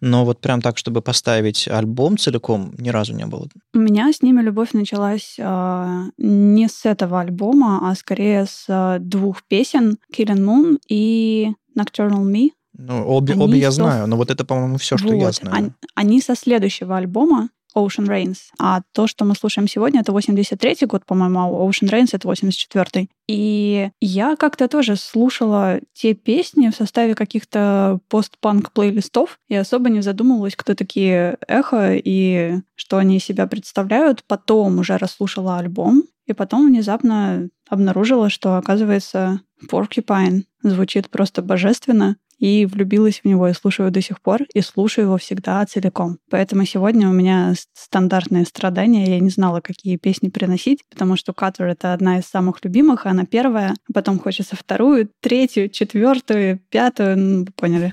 но 0.00 0.24
вот 0.24 0.40
прям 0.40 0.60
так, 0.60 0.76
чтобы 0.76 1.00
поставить 1.00 1.66
альбом 1.68 2.18
целиком, 2.18 2.74
ни 2.78 2.90
разу 2.90 3.14
не 3.14 3.26
было. 3.26 3.48
У 3.74 3.78
меня 3.78 4.12
с 4.12 4.22
ними 4.22 4.42
любовь 4.42 4.72
началась 4.72 5.36
э, 5.38 6.02
не 6.18 6.68
с 6.68 6.84
этого 6.84 7.20
альбома, 7.20 7.90
а 7.90 7.94
скорее 7.94 8.46
с 8.46 8.66
э, 8.68 8.98
двух 9.00 9.42
песен 9.44 9.98
«Killing 10.14 10.44
Moon» 10.44 10.78
и 10.88 11.52
«Nocturnal 11.78 12.24
Me». 12.24 12.50
Ну, 12.78 13.06
обе, 13.08 13.34
они 13.34 13.42
обе 13.42 13.58
я 13.58 13.70
со... 13.70 13.76
знаю, 13.76 14.06
но 14.06 14.16
вот 14.16 14.30
это, 14.30 14.44
по-моему, 14.44 14.78
все, 14.78 14.96
что 14.96 15.08
вот. 15.08 15.20
я 15.20 15.32
знаю. 15.32 15.56
Они, 15.56 15.70
они 15.94 16.20
со 16.20 16.34
следующего 16.34 16.96
альбома 16.96 17.48
Ocean 17.76 18.06
Rains. 18.06 18.38
А 18.58 18.80
то, 18.92 19.06
что 19.06 19.24
мы 19.24 19.34
слушаем 19.34 19.68
сегодня, 19.68 20.00
это 20.00 20.12
83-й 20.12 20.86
год, 20.86 21.04
по-моему, 21.04 21.40
а 21.40 21.68
Ocean 21.68 21.90
Rains— 21.90 22.10
это 22.12 22.28
84-й. 22.28 23.10
И 23.28 23.90
я 24.00 24.36
как-то 24.36 24.68
тоже 24.68 24.96
слушала 24.96 25.80
те 25.92 26.14
песни 26.14 26.70
в 26.70 26.74
составе 26.74 27.14
каких-то 27.14 27.98
постпанк 28.08 28.72
плейлистов 28.72 29.38
и 29.48 29.54
особо 29.54 29.90
не 29.90 30.00
задумывалась, 30.00 30.56
кто 30.56 30.74
такие 30.74 31.36
Эхо 31.46 31.94
и 31.94 32.60
что 32.74 32.96
они 32.98 33.18
из 33.18 33.24
себя 33.24 33.46
представляют. 33.46 34.24
Потом 34.26 34.78
уже 34.78 34.96
расслушала 34.96 35.58
альбом, 35.58 36.04
и 36.26 36.32
потом 36.32 36.66
внезапно 36.66 37.48
обнаружила, 37.68 38.30
что, 38.30 38.56
оказывается, 38.56 39.40
Porcupine 39.70 40.42
звучит 40.62 41.08
просто 41.10 41.42
божественно 41.42 42.16
и 42.38 42.66
влюбилась 42.66 43.20
в 43.20 43.24
него 43.24 43.48
и 43.48 43.52
слушаю 43.52 43.90
до 43.90 44.00
сих 44.00 44.20
пор, 44.20 44.42
и 44.54 44.60
слушаю 44.60 45.06
его 45.06 45.18
всегда 45.18 45.64
целиком. 45.66 46.18
Поэтому 46.30 46.64
сегодня 46.64 47.08
у 47.08 47.12
меня 47.12 47.54
стандартное 47.74 48.44
страдание. 48.44 49.06
Я 49.06 49.20
не 49.20 49.30
знала, 49.30 49.60
какие 49.60 49.96
песни 49.96 50.28
приносить, 50.28 50.80
потому 50.90 51.16
что 51.16 51.32
Cutter— 51.32 51.64
это 51.66 51.92
одна 51.92 52.18
из 52.18 52.24
самых 52.26 52.64
любимых, 52.64 53.06
она 53.06 53.24
первая, 53.24 53.74
а 53.88 53.92
потом 53.92 54.18
хочется 54.18 54.56
вторую, 54.56 55.10
третью, 55.20 55.68
четвертую, 55.68 56.60
пятую, 56.70 57.18
ну, 57.18 57.38
вы 57.40 57.52
поняли. 57.52 57.92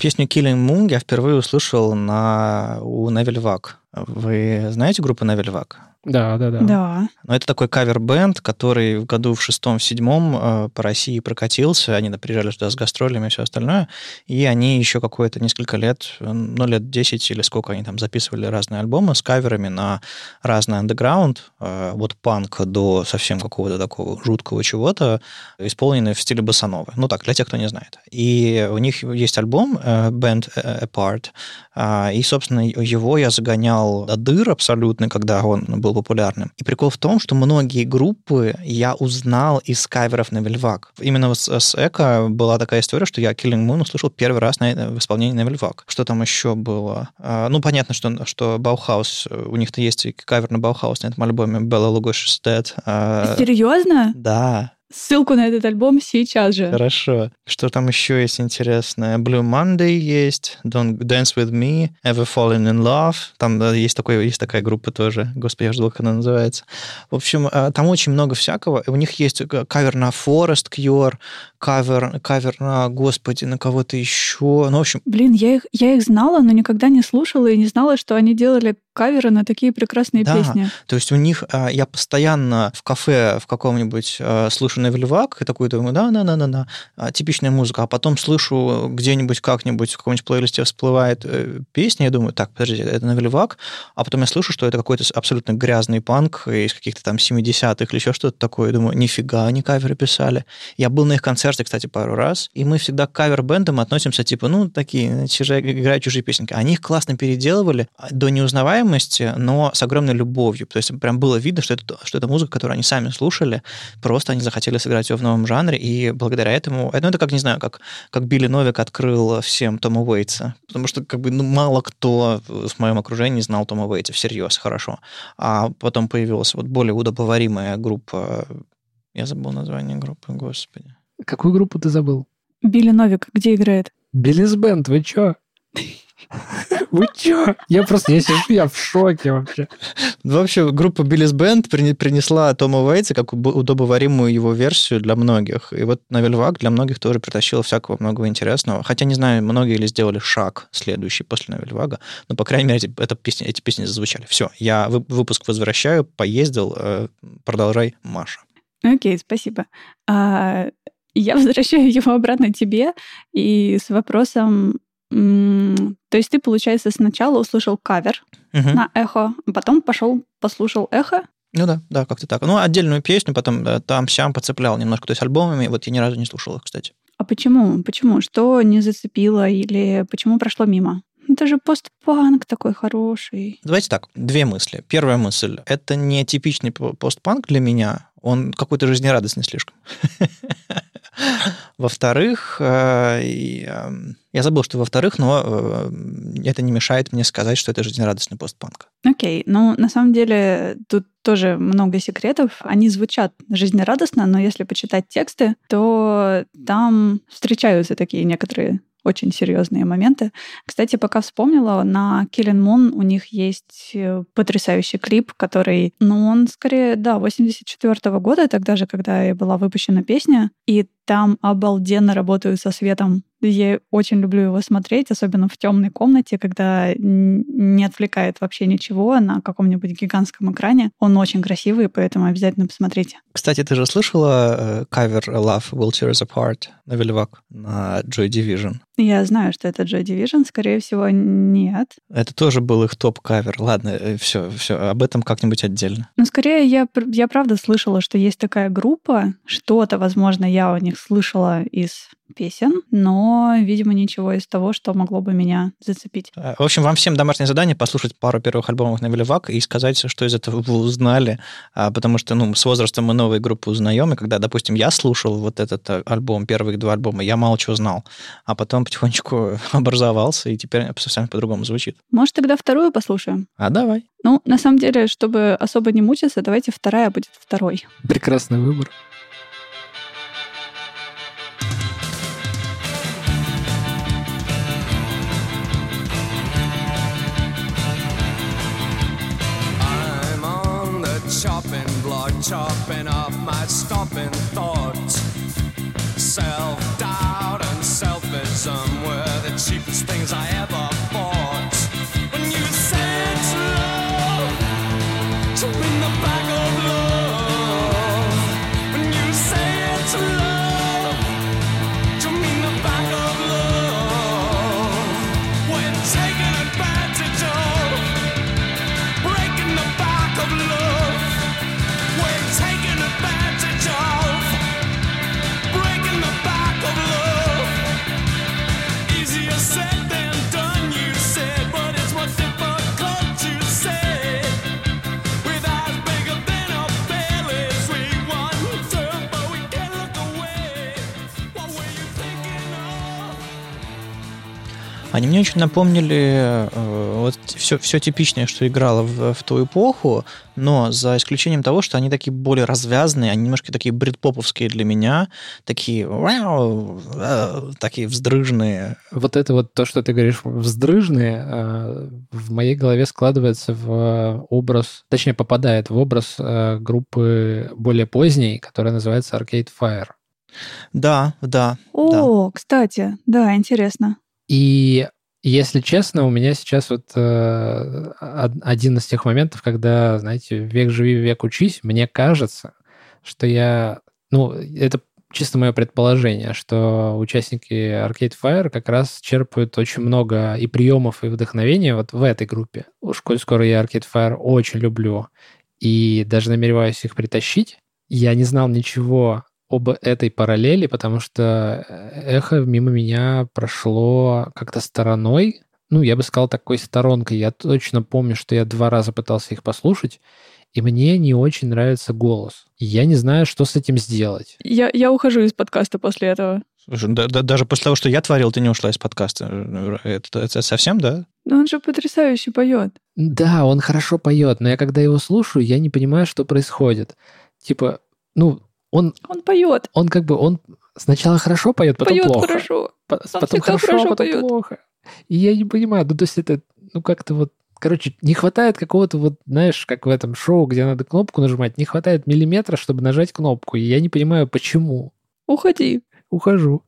Песню 0.00 0.26
Killing 0.26 0.66
Moon 0.66 0.90
я 0.90 0.98
впервые 0.98 1.36
услышал 1.36 1.94
на, 1.94 2.78
у 2.82 3.08
Невель 3.10 3.38
Вак. 3.38 3.78
Вы 3.92 4.66
знаете 4.70 5.00
группу 5.00 5.24
Невель 5.24 5.50
Вак? 5.50 5.91
Да, 6.04 6.36
да, 6.36 6.50
да. 6.50 6.60
Да. 6.60 7.08
Но 7.24 7.36
это 7.36 7.46
такой 7.46 7.68
кавер-бенд, 7.68 8.40
который 8.40 8.98
в 8.98 9.06
году 9.06 9.34
в 9.34 9.42
шестом, 9.42 9.78
в 9.78 9.82
седьмом 9.84 10.36
э, 10.36 10.68
по 10.74 10.82
России 10.82 11.20
прокатился. 11.20 11.94
Они 11.94 12.10
приезжали 12.10 12.50
туда 12.50 12.70
с 12.70 12.74
гастролями 12.74 13.26
и 13.26 13.30
все 13.30 13.44
остальное. 13.44 13.88
И 14.26 14.44
они 14.44 14.78
еще 14.78 15.00
какое-то 15.00 15.40
несколько 15.40 15.76
лет, 15.76 16.16
ну, 16.18 16.66
лет 16.66 16.90
10 16.90 17.30
или 17.30 17.42
сколько 17.42 17.72
они 17.72 17.84
там 17.84 18.00
записывали 18.00 18.46
разные 18.46 18.80
альбомы 18.80 19.14
с 19.14 19.22
каверами 19.22 19.68
на 19.68 20.00
разный 20.42 20.78
андеграунд, 20.78 21.52
э, 21.60 21.92
от 21.94 22.16
панка 22.16 22.64
до 22.64 23.04
совсем 23.04 23.38
какого-то 23.38 23.78
такого 23.78 24.20
жуткого 24.24 24.64
чего-то, 24.64 25.20
исполненные 25.58 26.14
в 26.14 26.20
стиле 26.20 26.42
босановы. 26.42 26.92
Ну 26.96 27.06
так, 27.06 27.22
для 27.22 27.34
тех, 27.34 27.46
кто 27.46 27.56
не 27.56 27.68
знает. 27.68 27.98
И 28.10 28.68
у 28.70 28.78
них 28.78 29.04
есть 29.04 29.38
альбом 29.38 29.78
э, 29.80 30.10
Bande 30.10 30.52
à 30.56 30.68
part, 30.68 31.26
э, 31.71 31.71
и, 31.76 32.22
собственно, 32.22 32.60
его 32.60 33.18
я 33.18 33.30
загонял 33.30 34.06
до 34.06 34.16
дыр 34.16 34.50
абсолютно, 34.50 35.08
когда 35.08 35.42
он 35.42 35.80
был 35.80 35.94
популярным. 35.94 36.52
И 36.56 36.64
прикол 36.64 36.90
в 36.90 36.98
том, 36.98 37.18
что 37.18 37.34
многие 37.34 37.84
группы 37.84 38.54
я 38.62 38.94
узнал 38.94 39.58
из 39.64 39.86
каверов 39.86 40.32
Nouvelle 40.32 40.38
Vague. 40.38 40.92
Именно 41.00 41.34
с, 41.34 41.48
с 41.48 41.74
Эко 41.74 42.26
была 42.28 42.58
такая 42.58 42.80
история, 42.80 43.06
что 43.06 43.20
я 43.20 43.32
Killing 43.32 43.66
Moon 43.66 43.82
услышал 43.82 44.10
первый 44.10 44.38
раз 44.38 44.60
на, 44.60 44.90
в 44.90 44.98
исполнении 44.98 45.34
Nouvelle 45.34 45.48
Vague. 45.48 45.84
Что 45.86 46.04
там 46.04 46.22
еще 46.22 46.54
было? 46.54 47.10
А, 47.18 47.48
ну, 47.48 47.60
понятно, 47.60 47.94
что, 47.94 48.24
что 48.26 48.56
Баухаус, 48.58 49.28
у 49.46 49.56
них-то 49.56 49.80
есть 49.80 50.06
кавер 50.24 50.50
на 50.50 50.58
Баухаус 50.58 51.02
на 51.02 51.08
этом 51.08 51.22
альбоме 51.22 51.60
Bela 51.60 51.94
Lugosi's 51.94 52.40
Dead. 52.44 52.66
А, 52.84 53.34
Серьезно? 53.38 54.12
Да 54.14 54.72
ссылку 54.94 55.34
на 55.34 55.48
этот 55.48 55.64
альбом 55.64 56.00
сейчас 56.00 56.54
же. 56.54 56.70
Хорошо. 56.70 57.30
Что 57.46 57.68
там 57.68 57.88
еще 57.88 58.20
есть 58.20 58.40
интересное? 58.40 59.18
Blue 59.18 59.42
Monday 59.42 59.96
есть, 59.96 60.58
Don't 60.64 60.98
Dance 60.98 61.34
With 61.36 61.50
Me, 61.50 61.90
Ever 62.04 62.26
Fallen 62.26 62.70
In 62.70 62.82
Love. 62.82 63.16
Там 63.36 63.60
есть, 63.72 63.96
такой, 63.96 64.24
есть 64.24 64.40
такая 64.40 64.62
группа 64.62 64.90
тоже. 64.90 65.32
Господи, 65.34 65.66
я 65.66 65.72
жду, 65.72 65.90
как 65.90 66.00
она 66.00 66.14
называется. 66.14 66.64
В 67.10 67.16
общем, 67.16 67.48
а, 67.50 67.70
там 67.72 67.86
очень 67.88 68.12
много 68.12 68.34
всякого. 68.34 68.82
У 68.86 68.96
них 68.96 69.12
есть 69.12 69.42
кавер 69.68 69.94
на 69.94 70.10
Forest 70.10 70.70
Cure, 70.70 71.14
кавер, 71.58 72.20
кавер 72.20 72.56
на, 72.58 72.88
господи, 72.88 73.44
на 73.44 73.58
кого-то 73.58 73.96
еще. 73.96 74.68
Ну, 74.70 74.78
в 74.78 74.80
общем... 74.80 75.00
Блин, 75.04 75.32
я 75.32 75.56
их, 75.56 75.66
я 75.72 75.94
их 75.94 76.02
знала, 76.02 76.40
но 76.40 76.52
никогда 76.52 76.88
не 76.88 77.02
слушала 77.02 77.46
и 77.46 77.56
не 77.56 77.66
знала, 77.66 77.96
что 77.96 78.16
они 78.16 78.34
делали 78.34 78.76
каверы 78.92 79.30
на 79.30 79.44
такие 79.44 79.72
прекрасные 79.72 80.24
да, 80.24 80.36
песни. 80.36 80.70
То 80.86 80.96
есть 80.96 81.12
у 81.12 81.16
них 81.16 81.44
а, 81.50 81.68
я 81.68 81.86
постоянно 81.86 82.72
в 82.74 82.82
кафе 82.82 83.38
в 83.40 83.46
каком-нибудь 83.46 84.18
а, 84.20 84.48
слышу 84.50 84.80
Невельвак 84.80 85.40
и 85.40 85.44
такой 85.44 85.68
думаю, 85.68 85.92
да, 85.92 86.10
да, 86.10 86.24
да, 86.24 86.36
да, 86.36 86.46
да, 86.46 86.66
а, 86.96 87.12
типичная 87.12 87.50
музыка, 87.50 87.82
а 87.82 87.86
потом 87.86 88.18
слышу 88.18 88.88
где-нибудь 88.90 89.40
как-нибудь 89.40 89.92
в 89.92 89.96
каком-нибудь 89.96 90.24
плейлисте 90.24 90.64
всплывает 90.64 91.22
э, 91.24 91.60
песня, 91.72 92.06
я 92.06 92.10
думаю, 92.10 92.32
так, 92.32 92.50
подожди, 92.50 92.82
это 92.82 93.06
Невельвак, 93.06 93.58
а 93.94 94.04
потом 94.04 94.20
я 94.20 94.26
слышу, 94.26 94.52
что 94.52 94.66
это 94.66 94.76
какой-то 94.76 95.04
абсолютно 95.14 95.52
грязный 95.52 96.00
панк 96.00 96.46
из 96.46 96.74
каких-то 96.74 97.02
там 97.02 97.16
70-х 97.16 97.84
или 97.84 97.96
еще 97.96 98.12
что-то 98.12 98.38
такое, 98.38 98.68
я 98.68 98.74
думаю, 98.74 98.96
нифига, 98.96 99.46
они 99.46 99.62
каверы 99.62 99.94
писали. 99.94 100.44
Я 100.76 100.90
был 100.90 101.04
на 101.04 101.14
их 101.14 101.22
концерте, 101.22 101.64
кстати, 101.64 101.86
пару 101.86 102.14
раз, 102.14 102.50
и 102.52 102.64
мы 102.64 102.78
всегда 102.78 103.06
к 103.06 103.12
кавер-бендам 103.12 103.80
относимся, 103.80 104.24
типа, 104.24 104.48
ну, 104.48 104.68
такие, 104.68 105.26
чужие, 105.28 105.60
играют 105.60 106.02
чужие 106.02 106.22
песенки. 106.22 106.52
Они 106.52 106.74
их 106.74 106.80
классно 106.80 107.16
переделывали 107.16 107.88
до 108.10 108.28
неузнаваемости 108.28 108.81
узнаваемости, 108.82 109.32
но 109.36 109.70
с 109.74 109.82
огромной 109.82 110.14
любовью. 110.14 110.66
То 110.66 110.76
есть 110.76 111.00
прям 111.00 111.18
было 111.18 111.36
видно, 111.36 111.62
что 111.62 111.74
это, 111.74 111.98
что 112.04 112.18
это 112.18 112.28
музыка, 112.28 112.52
которую 112.52 112.74
они 112.74 112.82
сами 112.82 113.10
слушали, 113.10 113.62
просто 114.02 114.32
они 114.32 114.40
захотели 114.40 114.78
сыграть 114.78 115.10
ее 115.10 115.16
в 115.16 115.22
новом 115.22 115.46
жанре, 115.46 115.78
и 115.78 116.12
благодаря 116.12 116.52
этому... 116.52 116.90
Ну, 116.92 117.08
это 117.08 117.18
как, 117.18 117.32
не 117.32 117.38
знаю, 117.38 117.58
как, 117.60 117.80
как 118.10 118.24
Билли 118.26 118.48
Новик 118.48 118.78
открыл 118.78 119.40
всем 119.40 119.78
Тома 119.78 120.02
Уэйтса. 120.02 120.54
Потому 120.66 120.86
что 120.86 121.04
как 121.04 121.20
бы 121.20 121.30
ну, 121.30 121.42
мало 121.42 121.80
кто 121.80 122.40
в 122.48 122.78
моем 122.78 122.98
окружении 122.98 123.42
знал 123.42 123.66
Тома 123.66 123.86
Уэйтса 123.86 124.12
всерьез 124.12 124.58
хорошо. 124.58 124.98
А 125.38 125.70
потом 125.78 126.08
появилась 126.08 126.54
вот 126.54 126.66
более 126.66 126.92
удобоваримая 126.92 127.76
группа... 127.76 128.46
Я 129.14 129.26
забыл 129.26 129.52
название 129.52 129.98
группы, 129.98 130.32
господи. 130.32 130.94
Какую 131.26 131.52
группу 131.52 131.78
ты 131.78 131.90
забыл? 131.90 132.26
Билли 132.62 132.92
Новик 132.92 133.28
где 133.34 133.54
играет? 133.54 133.92
Биллис 134.12 134.54
Бенд, 134.56 134.88
вы 134.88 135.02
чё? 135.02 135.34
Вы 136.92 137.06
чё? 137.14 137.54
Я 137.68 137.82
просто, 137.84 138.12
я 138.12 138.20
сижу, 138.20 138.38
я 138.48 138.68
в 138.68 138.76
шоке 138.76 139.32
вообще. 139.32 139.66
Ну, 140.22 140.34
вообще, 140.34 140.70
группа 140.70 141.02
Биллис 141.02 141.32
Бенд 141.32 141.68
принесла 141.70 142.54
Тома 142.54 142.80
Уэйтса 142.82 143.14
как 143.14 143.32
удобоваримую 143.32 144.32
его 144.32 144.52
версию 144.52 145.00
для 145.00 145.16
многих. 145.16 145.72
И 145.72 145.84
вот 145.84 146.02
Навель 146.10 146.36
Вак 146.36 146.58
для 146.58 146.70
многих 146.70 146.98
тоже 146.98 147.18
притащила 147.18 147.62
всякого 147.62 147.96
многого 147.98 148.28
интересного. 148.28 148.82
Хотя, 148.82 149.06
не 149.06 149.14
знаю, 149.14 149.42
многие 149.42 149.76
ли 149.76 149.86
сделали 149.86 150.18
шаг 150.18 150.68
следующий 150.70 151.24
после 151.24 151.54
Навель 151.54 151.72
Вага, 151.72 151.98
но, 152.28 152.36
по 152.36 152.44
крайней 152.44 152.66
мере, 152.66 152.76
эти, 152.76 152.94
это 152.98 153.16
песни, 153.16 153.46
эти 153.46 153.62
песни 153.62 153.86
зазвучали. 153.86 154.26
Все, 154.28 154.50
я 154.58 154.88
выпуск 154.88 155.48
возвращаю, 155.48 156.04
поездил, 156.04 156.74
э, 156.76 157.08
продолжай, 157.44 157.94
Маша. 158.02 158.40
Окей, 158.84 159.16
спасибо. 159.16 159.66
А, 160.06 160.68
я 161.14 161.36
возвращаю 161.36 161.92
его 161.92 162.12
обратно 162.12 162.52
тебе 162.52 162.92
и 163.32 163.78
с 163.82 163.90
вопросом, 163.90 164.78
То 165.12 166.16
есть 166.16 166.30
ты, 166.30 166.38
получается, 166.38 166.90
сначала 166.90 167.38
услышал 167.38 167.76
кавер 167.76 168.22
Мгм. 168.52 168.74
на 168.74 168.90
эхо, 168.94 169.34
потом 169.54 169.80
пошел 169.82 170.22
послушал 170.40 170.88
эхо. 170.90 171.22
Ну 171.54 171.66
да, 171.66 171.80
да, 171.90 172.06
как-то 172.06 172.26
так. 172.26 172.40
Ну, 172.42 172.56
отдельную 172.56 173.02
песню 173.02 173.34
потом 173.34 173.66
э, 173.66 173.80
там-сям 173.80 174.32
подцеплял 174.32 174.78
немножко. 174.78 175.06
То 175.06 175.10
есть 175.12 175.22
альбомами, 175.22 175.66
вот 175.68 175.86
я 175.86 175.92
ни 175.92 175.98
разу 175.98 176.16
не 176.18 176.24
слушал 176.26 176.56
их, 176.56 176.62
кстати. 176.64 176.92
А 177.18 177.24
почему? 177.24 177.82
Почему? 177.82 178.20
Что 178.22 178.62
не 178.62 178.80
зацепило 178.80 179.46
или 179.48 180.04
почему 180.10 180.38
прошло 180.38 180.64
мимо? 180.66 181.02
Это 181.28 181.46
же 181.46 181.58
постпанк 181.58 182.46
такой 182.46 182.74
хороший. 182.74 183.60
Давайте 183.64 183.88
так, 183.88 184.08
две 184.14 184.44
мысли. 184.44 184.82
Первая 184.88 185.18
мысль. 185.18 185.58
Это 185.66 185.94
не 185.94 186.24
типичный 186.24 186.72
по- 186.72 186.94
постпанк 186.94 187.46
для 187.48 187.60
меня. 187.60 188.08
Он 188.22 188.52
какой-то 188.52 188.86
жизнерадостный 188.86 189.44
слишком. 189.44 189.74
Во-вторых, 191.78 192.56
э, 192.60 193.64
эм, 193.66 194.16
я 194.32 194.42
забыл, 194.42 194.62
что 194.62 194.78
во-вторых, 194.78 195.18
но 195.18 195.42
э, 195.44 195.90
это 196.44 196.62
не 196.62 196.72
мешает 196.72 197.12
мне 197.12 197.24
сказать, 197.24 197.58
что 197.58 197.70
это 197.70 197.82
жизнерадостный 197.82 198.38
постпанк. 198.38 198.88
Окей, 199.04 199.42
ну 199.46 199.74
на 199.76 199.88
самом 199.88 200.12
деле 200.12 200.78
тут 200.88 201.06
тоже 201.22 201.56
много 201.56 201.98
секретов. 201.98 202.52
Они 202.60 202.88
звучат 202.88 203.34
жизнерадостно, 203.50 204.26
но 204.26 204.38
если 204.38 204.64
почитать 204.64 205.08
тексты, 205.08 205.56
то 205.68 206.44
там 206.66 207.20
встречаются 207.28 207.94
такие 207.94 208.24
некоторые 208.24 208.80
очень 209.04 209.32
серьезные 209.32 209.84
моменты. 209.84 210.32
Кстати, 210.66 210.96
пока 210.96 211.20
вспомнила, 211.20 211.82
на 211.82 212.26
Killing 212.30 212.62
Moon 212.62 212.92
у 212.92 213.02
них 213.02 213.26
есть 213.26 213.92
э, 213.94 214.24
потрясающий 214.34 214.98
клип, 214.98 215.32
который, 215.34 215.94
ну, 216.00 216.26
он 216.26 216.48
скорее, 216.48 216.96
да, 216.96 217.18
84 217.18 218.18
года, 218.18 218.48
тогда 218.48 218.76
же, 218.76 218.86
когда 218.86 219.34
была 219.34 219.56
выпущена 219.58 220.02
песня, 220.02 220.50
и 220.66 220.86
там 221.04 221.38
обалденно 221.40 222.14
работают 222.14 222.60
со 222.60 222.70
светом. 222.70 223.24
Я 223.40 223.80
очень 223.90 224.20
люблю 224.20 224.42
его 224.42 224.60
смотреть, 224.60 225.10
особенно 225.10 225.48
в 225.48 225.58
темной 225.58 225.90
комнате, 225.90 226.38
когда 226.38 226.92
не 226.96 227.84
отвлекает 227.84 228.40
вообще 228.40 228.66
ничего 228.66 229.18
на 229.18 229.40
каком-нибудь 229.40 230.00
гигантском 230.00 230.52
экране. 230.52 230.92
Он 231.00 231.16
очень 231.16 231.42
красивый, 231.42 231.88
поэтому 231.88 232.26
обязательно 232.26 232.68
посмотрите. 232.68 233.18
Кстати, 233.32 233.64
ты 233.64 233.74
же 233.74 233.84
слышала 233.84 234.56
э, 234.58 234.84
кавер 234.88 235.24
Love 235.28 235.72
Will 235.72 235.90
Tear 235.90 236.10
Us 236.10 236.24
Apart 236.24 236.68
на 236.86 236.94
Вельвак 236.94 237.42
на 237.50 238.02
Joy 238.02 238.28
Division? 238.28 238.74
Я 238.98 239.24
знаю, 239.24 239.52
что 239.52 239.68
это 239.68 239.84
Joy 239.84 240.02
Division, 240.02 240.44
скорее 240.46 240.80
всего, 240.80 241.08
нет. 241.08 241.94
Это 242.10 242.34
тоже 242.34 242.60
был 242.60 242.84
их 242.84 242.94
топ-кавер. 242.96 243.56
Ладно, 243.58 243.98
все, 244.20 244.50
все, 244.50 244.76
об 244.76 245.02
этом 245.02 245.22
как-нибудь 245.22 245.64
отдельно. 245.64 246.10
Но 246.16 246.24
скорее 246.24 246.66
я, 246.66 246.86
я 247.06 247.28
правда 247.28 247.56
слышала, 247.56 248.00
что 248.00 248.18
есть 248.18 248.38
такая 248.38 248.68
группа. 248.68 249.34
Что-то, 249.46 249.98
возможно, 249.98 250.44
я 250.44 250.72
у 250.72 250.76
них 250.76 250.98
слышала 250.98 251.62
из 251.62 252.08
песен, 252.32 252.80
но, 252.90 253.56
видимо, 253.60 253.92
ничего 253.92 254.32
из 254.32 254.46
того, 254.46 254.72
что 254.72 254.94
могло 254.94 255.20
бы 255.20 255.34
меня 255.34 255.72
зацепить. 255.80 256.32
Э, 256.36 256.54
В 256.58 256.62
общем, 256.62 256.82
вам 256.82 256.94
всем 256.94 257.14
домашнее 257.14 257.46
задание 257.46 257.76
послушать 257.76 258.16
пару 258.16 258.40
первых 258.40 258.70
альбомов 258.70 259.02
на 259.02 259.08
Веливак 259.08 259.50
и 259.50 259.60
сказать, 259.60 260.02
что 260.08 260.24
из 260.24 260.34
этого 260.34 260.62
вы 260.62 260.74
узнали, 260.74 261.38
А, 261.74 261.90
потому 261.90 262.16
что 262.18 262.34
ну, 262.34 262.54
с 262.54 262.64
возрастом 262.64 263.04
мы 263.04 263.14
новые 263.14 263.38
группы 263.40 263.70
узнаем, 263.70 264.12
и 264.12 264.16
когда, 264.16 264.38
допустим, 264.38 264.74
я 264.74 264.90
слушал 264.90 265.34
вот 265.38 265.60
этот 265.60 265.88
э, 265.90 266.02
альбом, 266.06 266.46
первые 266.46 266.78
два 266.78 266.94
альбома, 266.94 267.22
я 267.22 267.36
мало 267.36 267.58
чего 267.58 267.76
знал, 267.76 268.04
а 268.46 268.54
потом 268.54 268.81
потихонечку 268.84 269.58
образовался, 269.72 270.50
и 270.50 270.56
теперь 270.56 270.86
совсем 270.96 271.28
по-другому 271.28 271.64
звучит. 271.64 271.96
Может, 272.10 272.34
тогда 272.34 272.56
вторую 272.56 272.92
послушаем? 272.92 273.48
А 273.56 273.70
давай. 273.70 274.04
Ну, 274.24 274.40
на 274.44 274.58
самом 274.58 274.78
деле, 274.78 275.06
чтобы 275.06 275.54
особо 275.58 275.92
не 275.92 276.02
мучиться, 276.02 276.42
давайте 276.42 276.72
вторая 276.72 277.10
будет 277.10 277.30
второй. 277.38 277.86
Прекрасный 278.08 278.58
выбор. 278.58 278.88
Chopping 291.42 292.02
block, 292.02 292.30
chopping 292.40 293.08
off 293.08 293.34
my 293.44 293.64
stopping 293.66 294.30
thoughts. 294.54 295.20
Self 296.16 296.78
doubt 296.98 297.11
were 299.06 299.24
the 299.40 299.56
cheapest 299.56 300.04
things 300.04 300.30
I 300.30 300.46
ever 300.60 300.91
Они 345.22 345.28
мне 345.28 345.38
очень 345.38 345.60
напомнили 345.60 346.68
э, 346.68 347.14
вот 347.20 347.38
все, 347.46 347.78
все 347.78 348.00
типичное, 348.00 348.48
что 348.48 348.66
играло 348.66 349.02
в, 349.02 349.34
в 349.34 349.42
ту 349.44 349.64
эпоху, 349.64 350.24
но 350.56 350.90
за 350.90 351.16
исключением 351.16 351.62
того, 351.62 351.80
что 351.80 351.96
они 351.96 352.10
такие 352.10 352.32
более 352.32 352.64
развязанные, 352.64 353.30
они 353.30 353.44
немножко 353.44 353.70
такие 353.70 353.92
брит-поповские 353.92 354.68
для 354.68 354.84
меня, 354.84 355.28
такие 355.62 356.08
«Вау», 356.08 357.00
э, 357.14 357.70
такие 357.78 358.08
вздрыжные. 358.08 358.96
Вот 359.12 359.36
это 359.36 359.52
вот 359.52 359.72
то, 359.74 359.84
что 359.84 360.02
ты 360.02 360.12
говоришь, 360.12 360.40
вздрыжные, 360.42 361.44
э, 361.46 362.08
в 362.32 362.50
моей 362.50 362.74
голове 362.74 363.06
складывается 363.06 363.74
в 363.74 364.44
образ, 364.50 365.04
точнее, 365.08 365.34
попадает 365.34 365.88
в 365.88 365.96
образ 365.98 366.34
э, 366.40 366.78
группы 366.80 367.70
более 367.76 368.06
поздней, 368.06 368.58
которая 368.58 368.92
называется 368.92 369.36
Arcade 369.36 369.68
Fire. 369.80 370.08
Да, 370.92 371.34
да, 371.40 371.78
да. 371.94 372.24
О, 372.24 372.50
кстати, 372.50 373.16
да, 373.24 373.54
интересно. 373.54 374.16
И 374.52 375.08
если 375.42 375.80
честно, 375.80 376.26
у 376.26 376.30
меня 376.30 376.52
сейчас 376.52 376.90
вот 376.90 377.12
э, 377.14 378.12
од- 378.20 378.60
один 378.60 378.98
из 378.98 379.06
тех 379.06 379.24
моментов, 379.24 379.62
когда, 379.62 380.18
знаете, 380.18 380.58
век 380.58 380.90
живи, 380.90 381.14
век 381.14 381.42
учись, 381.42 381.80
мне 381.82 382.06
кажется, 382.06 382.74
что 383.24 383.46
я, 383.46 384.00
ну, 384.30 384.52
это 384.52 385.00
чисто 385.32 385.56
мое 385.56 385.72
предположение, 385.72 386.52
что 386.52 387.16
участники 387.18 387.72
Arcade 387.72 388.34
Fire 388.42 388.68
как 388.68 388.90
раз 388.90 389.20
черпают 389.22 389.78
очень 389.78 390.02
много 390.02 390.54
и 390.56 390.66
приемов, 390.66 391.24
и 391.24 391.28
вдохновения 391.28 391.94
вот 391.96 392.12
в 392.12 392.22
этой 392.22 392.46
группе. 392.46 392.84
Уж 393.00 393.22
коль 393.22 393.38
скоро 393.38 393.64
я 393.64 393.82
Arcade 393.82 394.04
Fire 394.14 394.34
очень 394.34 394.80
люблю 394.80 395.28
и 395.80 396.24
даже 396.26 396.50
намереваюсь 396.50 397.02
их 397.06 397.14
притащить, 397.14 397.78
я 398.10 398.34
не 398.34 398.44
знал 398.44 398.68
ничего 398.68 399.44
об 399.72 399.88
этой 399.88 400.30
параллели, 400.30 400.86
потому 400.86 401.18
что 401.20 401.84
эхо 402.14 402.60
мимо 402.60 402.90
меня 402.90 403.48
прошло 403.54 404.48
как-то 404.54 404.80
стороной. 404.80 405.62
Ну, 405.90 406.02
я 406.02 406.16
бы 406.16 406.22
сказал, 406.22 406.48
такой 406.48 406.78
сторонкой. 406.78 407.38
Я 407.38 407.50
точно 407.50 408.02
помню, 408.02 408.36
что 408.36 408.54
я 408.54 408.64
два 408.64 408.90
раза 408.90 409.12
пытался 409.12 409.54
их 409.54 409.62
послушать, 409.62 410.20
и 410.72 410.80
мне 410.80 411.18
не 411.18 411.34
очень 411.34 411.68
нравится 411.68 412.12
голос. 412.12 412.64
Я 412.78 413.04
не 413.04 413.14
знаю, 413.14 413.44
что 413.46 413.64
с 413.64 413.76
этим 413.76 413.98
сделать. 413.98 414.56
Я, 414.62 414.90
я 414.92 415.12
ухожу 415.12 415.40
из 415.40 415.52
подкаста 415.52 415.98
после 415.98 416.28
этого. 416.28 416.62
Слушай, 416.84 417.12
да- 417.14 417.28
да- 417.28 417.42
даже 417.42 417.64
после 417.66 417.84
того, 417.84 417.96
что 417.96 418.08
я 418.08 418.20
творил, 418.22 418.50
ты 418.50 418.60
не 418.60 418.68
ушла 418.68 418.90
из 418.90 418.98
подкаста. 418.98 420.00
Это, 420.02 420.40
это 420.40 420.62
совсем, 420.62 420.98
да? 420.98 421.26
Но 421.44 421.58
он 421.58 421.66
же 421.66 421.78
потрясающе 421.78 422.50
поет. 422.52 422.94
Да, 423.14 423.64
он 423.66 423.80
хорошо 423.80 424.18
поет, 424.18 424.60
но 424.60 424.68
я 424.70 424.76
когда 424.76 425.00
его 425.00 425.18
слушаю, 425.18 425.64
я 425.64 425.78
не 425.78 425.90
понимаю, 425.90 426.26
что 426.26 426.44
происходит. 426.44 427.16
Типа, 427.62 428.00
ну, 428.34 428.62
он, 428.92 429.14
Он 429.28 429.42
поет. 429.42 429.90
он 429.94 430.08
как 430.08 430.24
бы, 430.24 430.36
он 430.36 430.60
сначала 430.96 431.38
хорошо 431.38 431.72
поет, 431.72 431.96
потом 431.96 432.16
поет 432.16 432.26
плохо. 432.32 432.46
хорошо. 432.46 432.90
По- 433.08 433.16
Он 433.16 433.40
потом 433.40 433.60
хорошо, 433.60 433.86
хорошо 433.86 434.08
потом 434.10 434.16
поет. 434.26 434.40
плохо. 434.40 434.78
И 435.28 435.34
я 435.36 435.56
не 435.56 435.64
понимаю, 435.64 436.06
ну 436.08 436.16
то 436.16 436.22
есть 436.22 436.38
это, 436.38 436.60
ну 436.94 437.02
как-то 437.02 437.34
вот, 437.34 437.52
короче, 437.80 438.14
не 438.22 438.34
хватает 438.34 438.78
какого-то 438.78 439.18
вот, 439.18 439.40
знаешь, 439.46 439.84
как 439.86 440.06
в 440.06 440.08
этом 440.10 440.36
шоу, 440.36 440.66
где 440.66 440.84
надо 440.84 441.02
кнопку 441.04 441.40
нажимать, 441.40 441.76
не 441.78 441.84
хватает 441.84 442.28
миллиметра, 442.28 442.76
чтобы 442.76 443.02
нажать 443.02 443.32
кнопку. 443.32 443.76
И 443.76 443.80
я 443.80 444.00
не 444.00 444.08
понимаю, 444.08 444.46
почему. 444.46 445.12
Уходи. 445.48 446.02
Ухожу. 446.30 446.82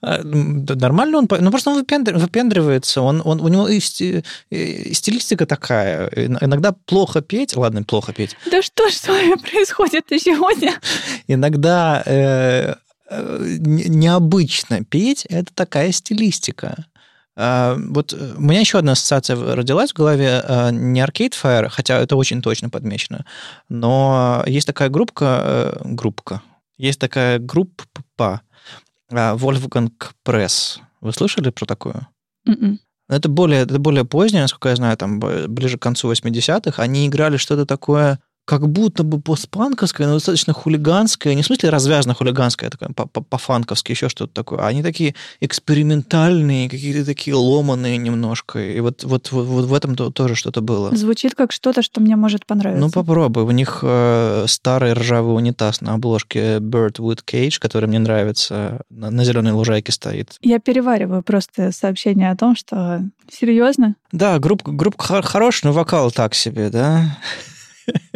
А, 0.00 0.20
да 0.24 0.74
Нормально 0.74 1.18
он, 1.18 1.28
ну 1.30 1.50
просто 1.50 1.70
он 1.70 1.78
выпендр- 1.82 2.16
выпендривается, 2.18 3.02
он, 3.02 3.22
он, 3.24 3.40
у 3.40 3.48
него 3.48 3.68
и 3.68 3.78
сти- 3.78 4.24
и 4.50 4.92
стилистика 4.94 5.46
такая. 5.46 6.08
Ин- 6.16 6.38
Иногда 6.40 6.72
плохо 6.86 7.20
петь, 7.20 7.56
ладно, 7.56 7.82
плохо 7.82 8.12
петь, 8.12 8.36
Да 8.50 8.62
что 8.62 8.88
ж 8.88 8.94
с 8.94 9.08
вами 9.08 9.34
происходит 9.36 10.04
сегодня? 10.18 10.72
иногда 11.28 12.02
э, 12.06 12.74
э, 13.10 13.56
не- 13.58 13.84
необычно 13.88 14.84
петь, 14.84 15.26
это 15.28 15.52
такая 15.54 15.92
стилистика. 15.92 16.86
А, 17.36 17.76
Вот 17.88 18.12
у 18.12 18.40
меня 18.40 18.60
еще 18.60 18.78
одна 18.78 18.92
ассоциация 18.92 19.36
родилась 19.54 19.90
в 19.92 19.96
голове, 19.96 20.42
э, 20.46 20.70
не 20.72 21.00
Arcade 21.00 21.32
Fire, 21.42 21.68
хотя 21.70 21.98
это 21.98 22.16
очень 22.16 22.42
точно 22.42 22.68
подмечено, 22.70 23.24
но 23.68 24.42
есть 24.46 24.66
такая 24.66 24.88
группка, 24.90 25.40
э, 25.44 25.80
группка, 25.84 26.42
есть 26.78 26.98
такая 27.00 27.38
группа 27.38 28.40
Wolfgang 29.12 29.92
Press. 30.24 30.78
Вы 31.00 31.12
слышали 31.12 31.50
про 31.50 31.66
такую? 31.66 32.06
Мгм. 32.44 32.80
Это 33.08 33.28
более, 33.28 33.62
это 33.62 33.78
более 33.78 34.04
позднее, 34.04 34.42
насколько 34.42 34.70
я 34.70 34.76
знаю, 34.76 34.96
там 34.96 35.20
ближе 35.20 35.76
к 35.76 35.82
концу 35.82 36.10
80-х. 36.10 36.82
Они 36.82 37.06
играли 37.06 37.36
что-то 37.36 37.66
такое, 37.66 38.20
как 38.44 38.68
будто 38.68 39.04
бы 39.04 39.20
постпанковское, 39.20 40.06
но 40.08 40.14
достаточно 40.14 40.52
хулиганское. 40.52 41.34
Не 41.34 41.42
в 41.42 41.46
смысле 41.46 41.70
развязно 41.70 42.12
хулиганское, 42.14 42.70
а 42.80 42.92
по- 42.92 43.06
по-фанковски, 43.22 43.92
еще 43.92 44.08
что-то 44.08 44.32
такое. 44.34 44.58
А 44.60 44.66
Они 44.66 44.82
такие 44.82 45.14
экспериментальные, 45.40 46.68
какие-то 46.68 47.04
такие 47.04 47.34
ломаные 47.34 47.96
немножко. 47.98 48.58
И 48.58 48.80
вот, 48.80 49.04
вот, 49.04 49.30
вот, 49.32 49.46
вот 49.46 49.64
в 49.66 49.74
этом 49.74 49.94
то- 49.96 50.10
тоже 50.10 50.34
что-то 50.34 50.60
было. 50.60 50.94
Звучит 50.94 51.34
как 51.34 51.52
что-то, 51.52 51.82
что 51.82 52.00
мне 52.00 52.16
может 52.16 52.44
понравиться. 52.46 52.80
Ну, 52.84 52.90
попробуй. 52.90 53.44
У 53.44 53.50
них 53.52 53.78
э, 53.82 54.44
старый 54.48 54.92
ржавый 54.92 55.34
унитаз 55.36 55.80
на 55.80 55.94
обложке 55.94 56.58
Birdwood 56.58 57.20
Cage, 57.24 57.58
который 57.60 57.88
мне 57.88 57.98
нравится, 58.00 58.82
на, 58.90 59.10
на 59.10 59.24
зеленой 59.24 59.52
лужайке 59.52 59.92
стоит. 59.92 60.36
Я 60.42 60.58
перевариваю 60.58 61.22
просто 61.22 61.72
сообщение 61.72 62.30
о 62.30 62.36
том, 62.36 62.56
что 62.56 63.02
серьезно, 63.30 63.94
Да, 64.10 64.38
группа, 64.38 64.70
группа 64.72 65.02
хор- 65.02 65.22
хорошая, 65.24 65.70
но 65.72 65.78
вокал 65.78 66.10
так 66.10 66.34
себе, 66.34 66.68
да? 66.70 67.18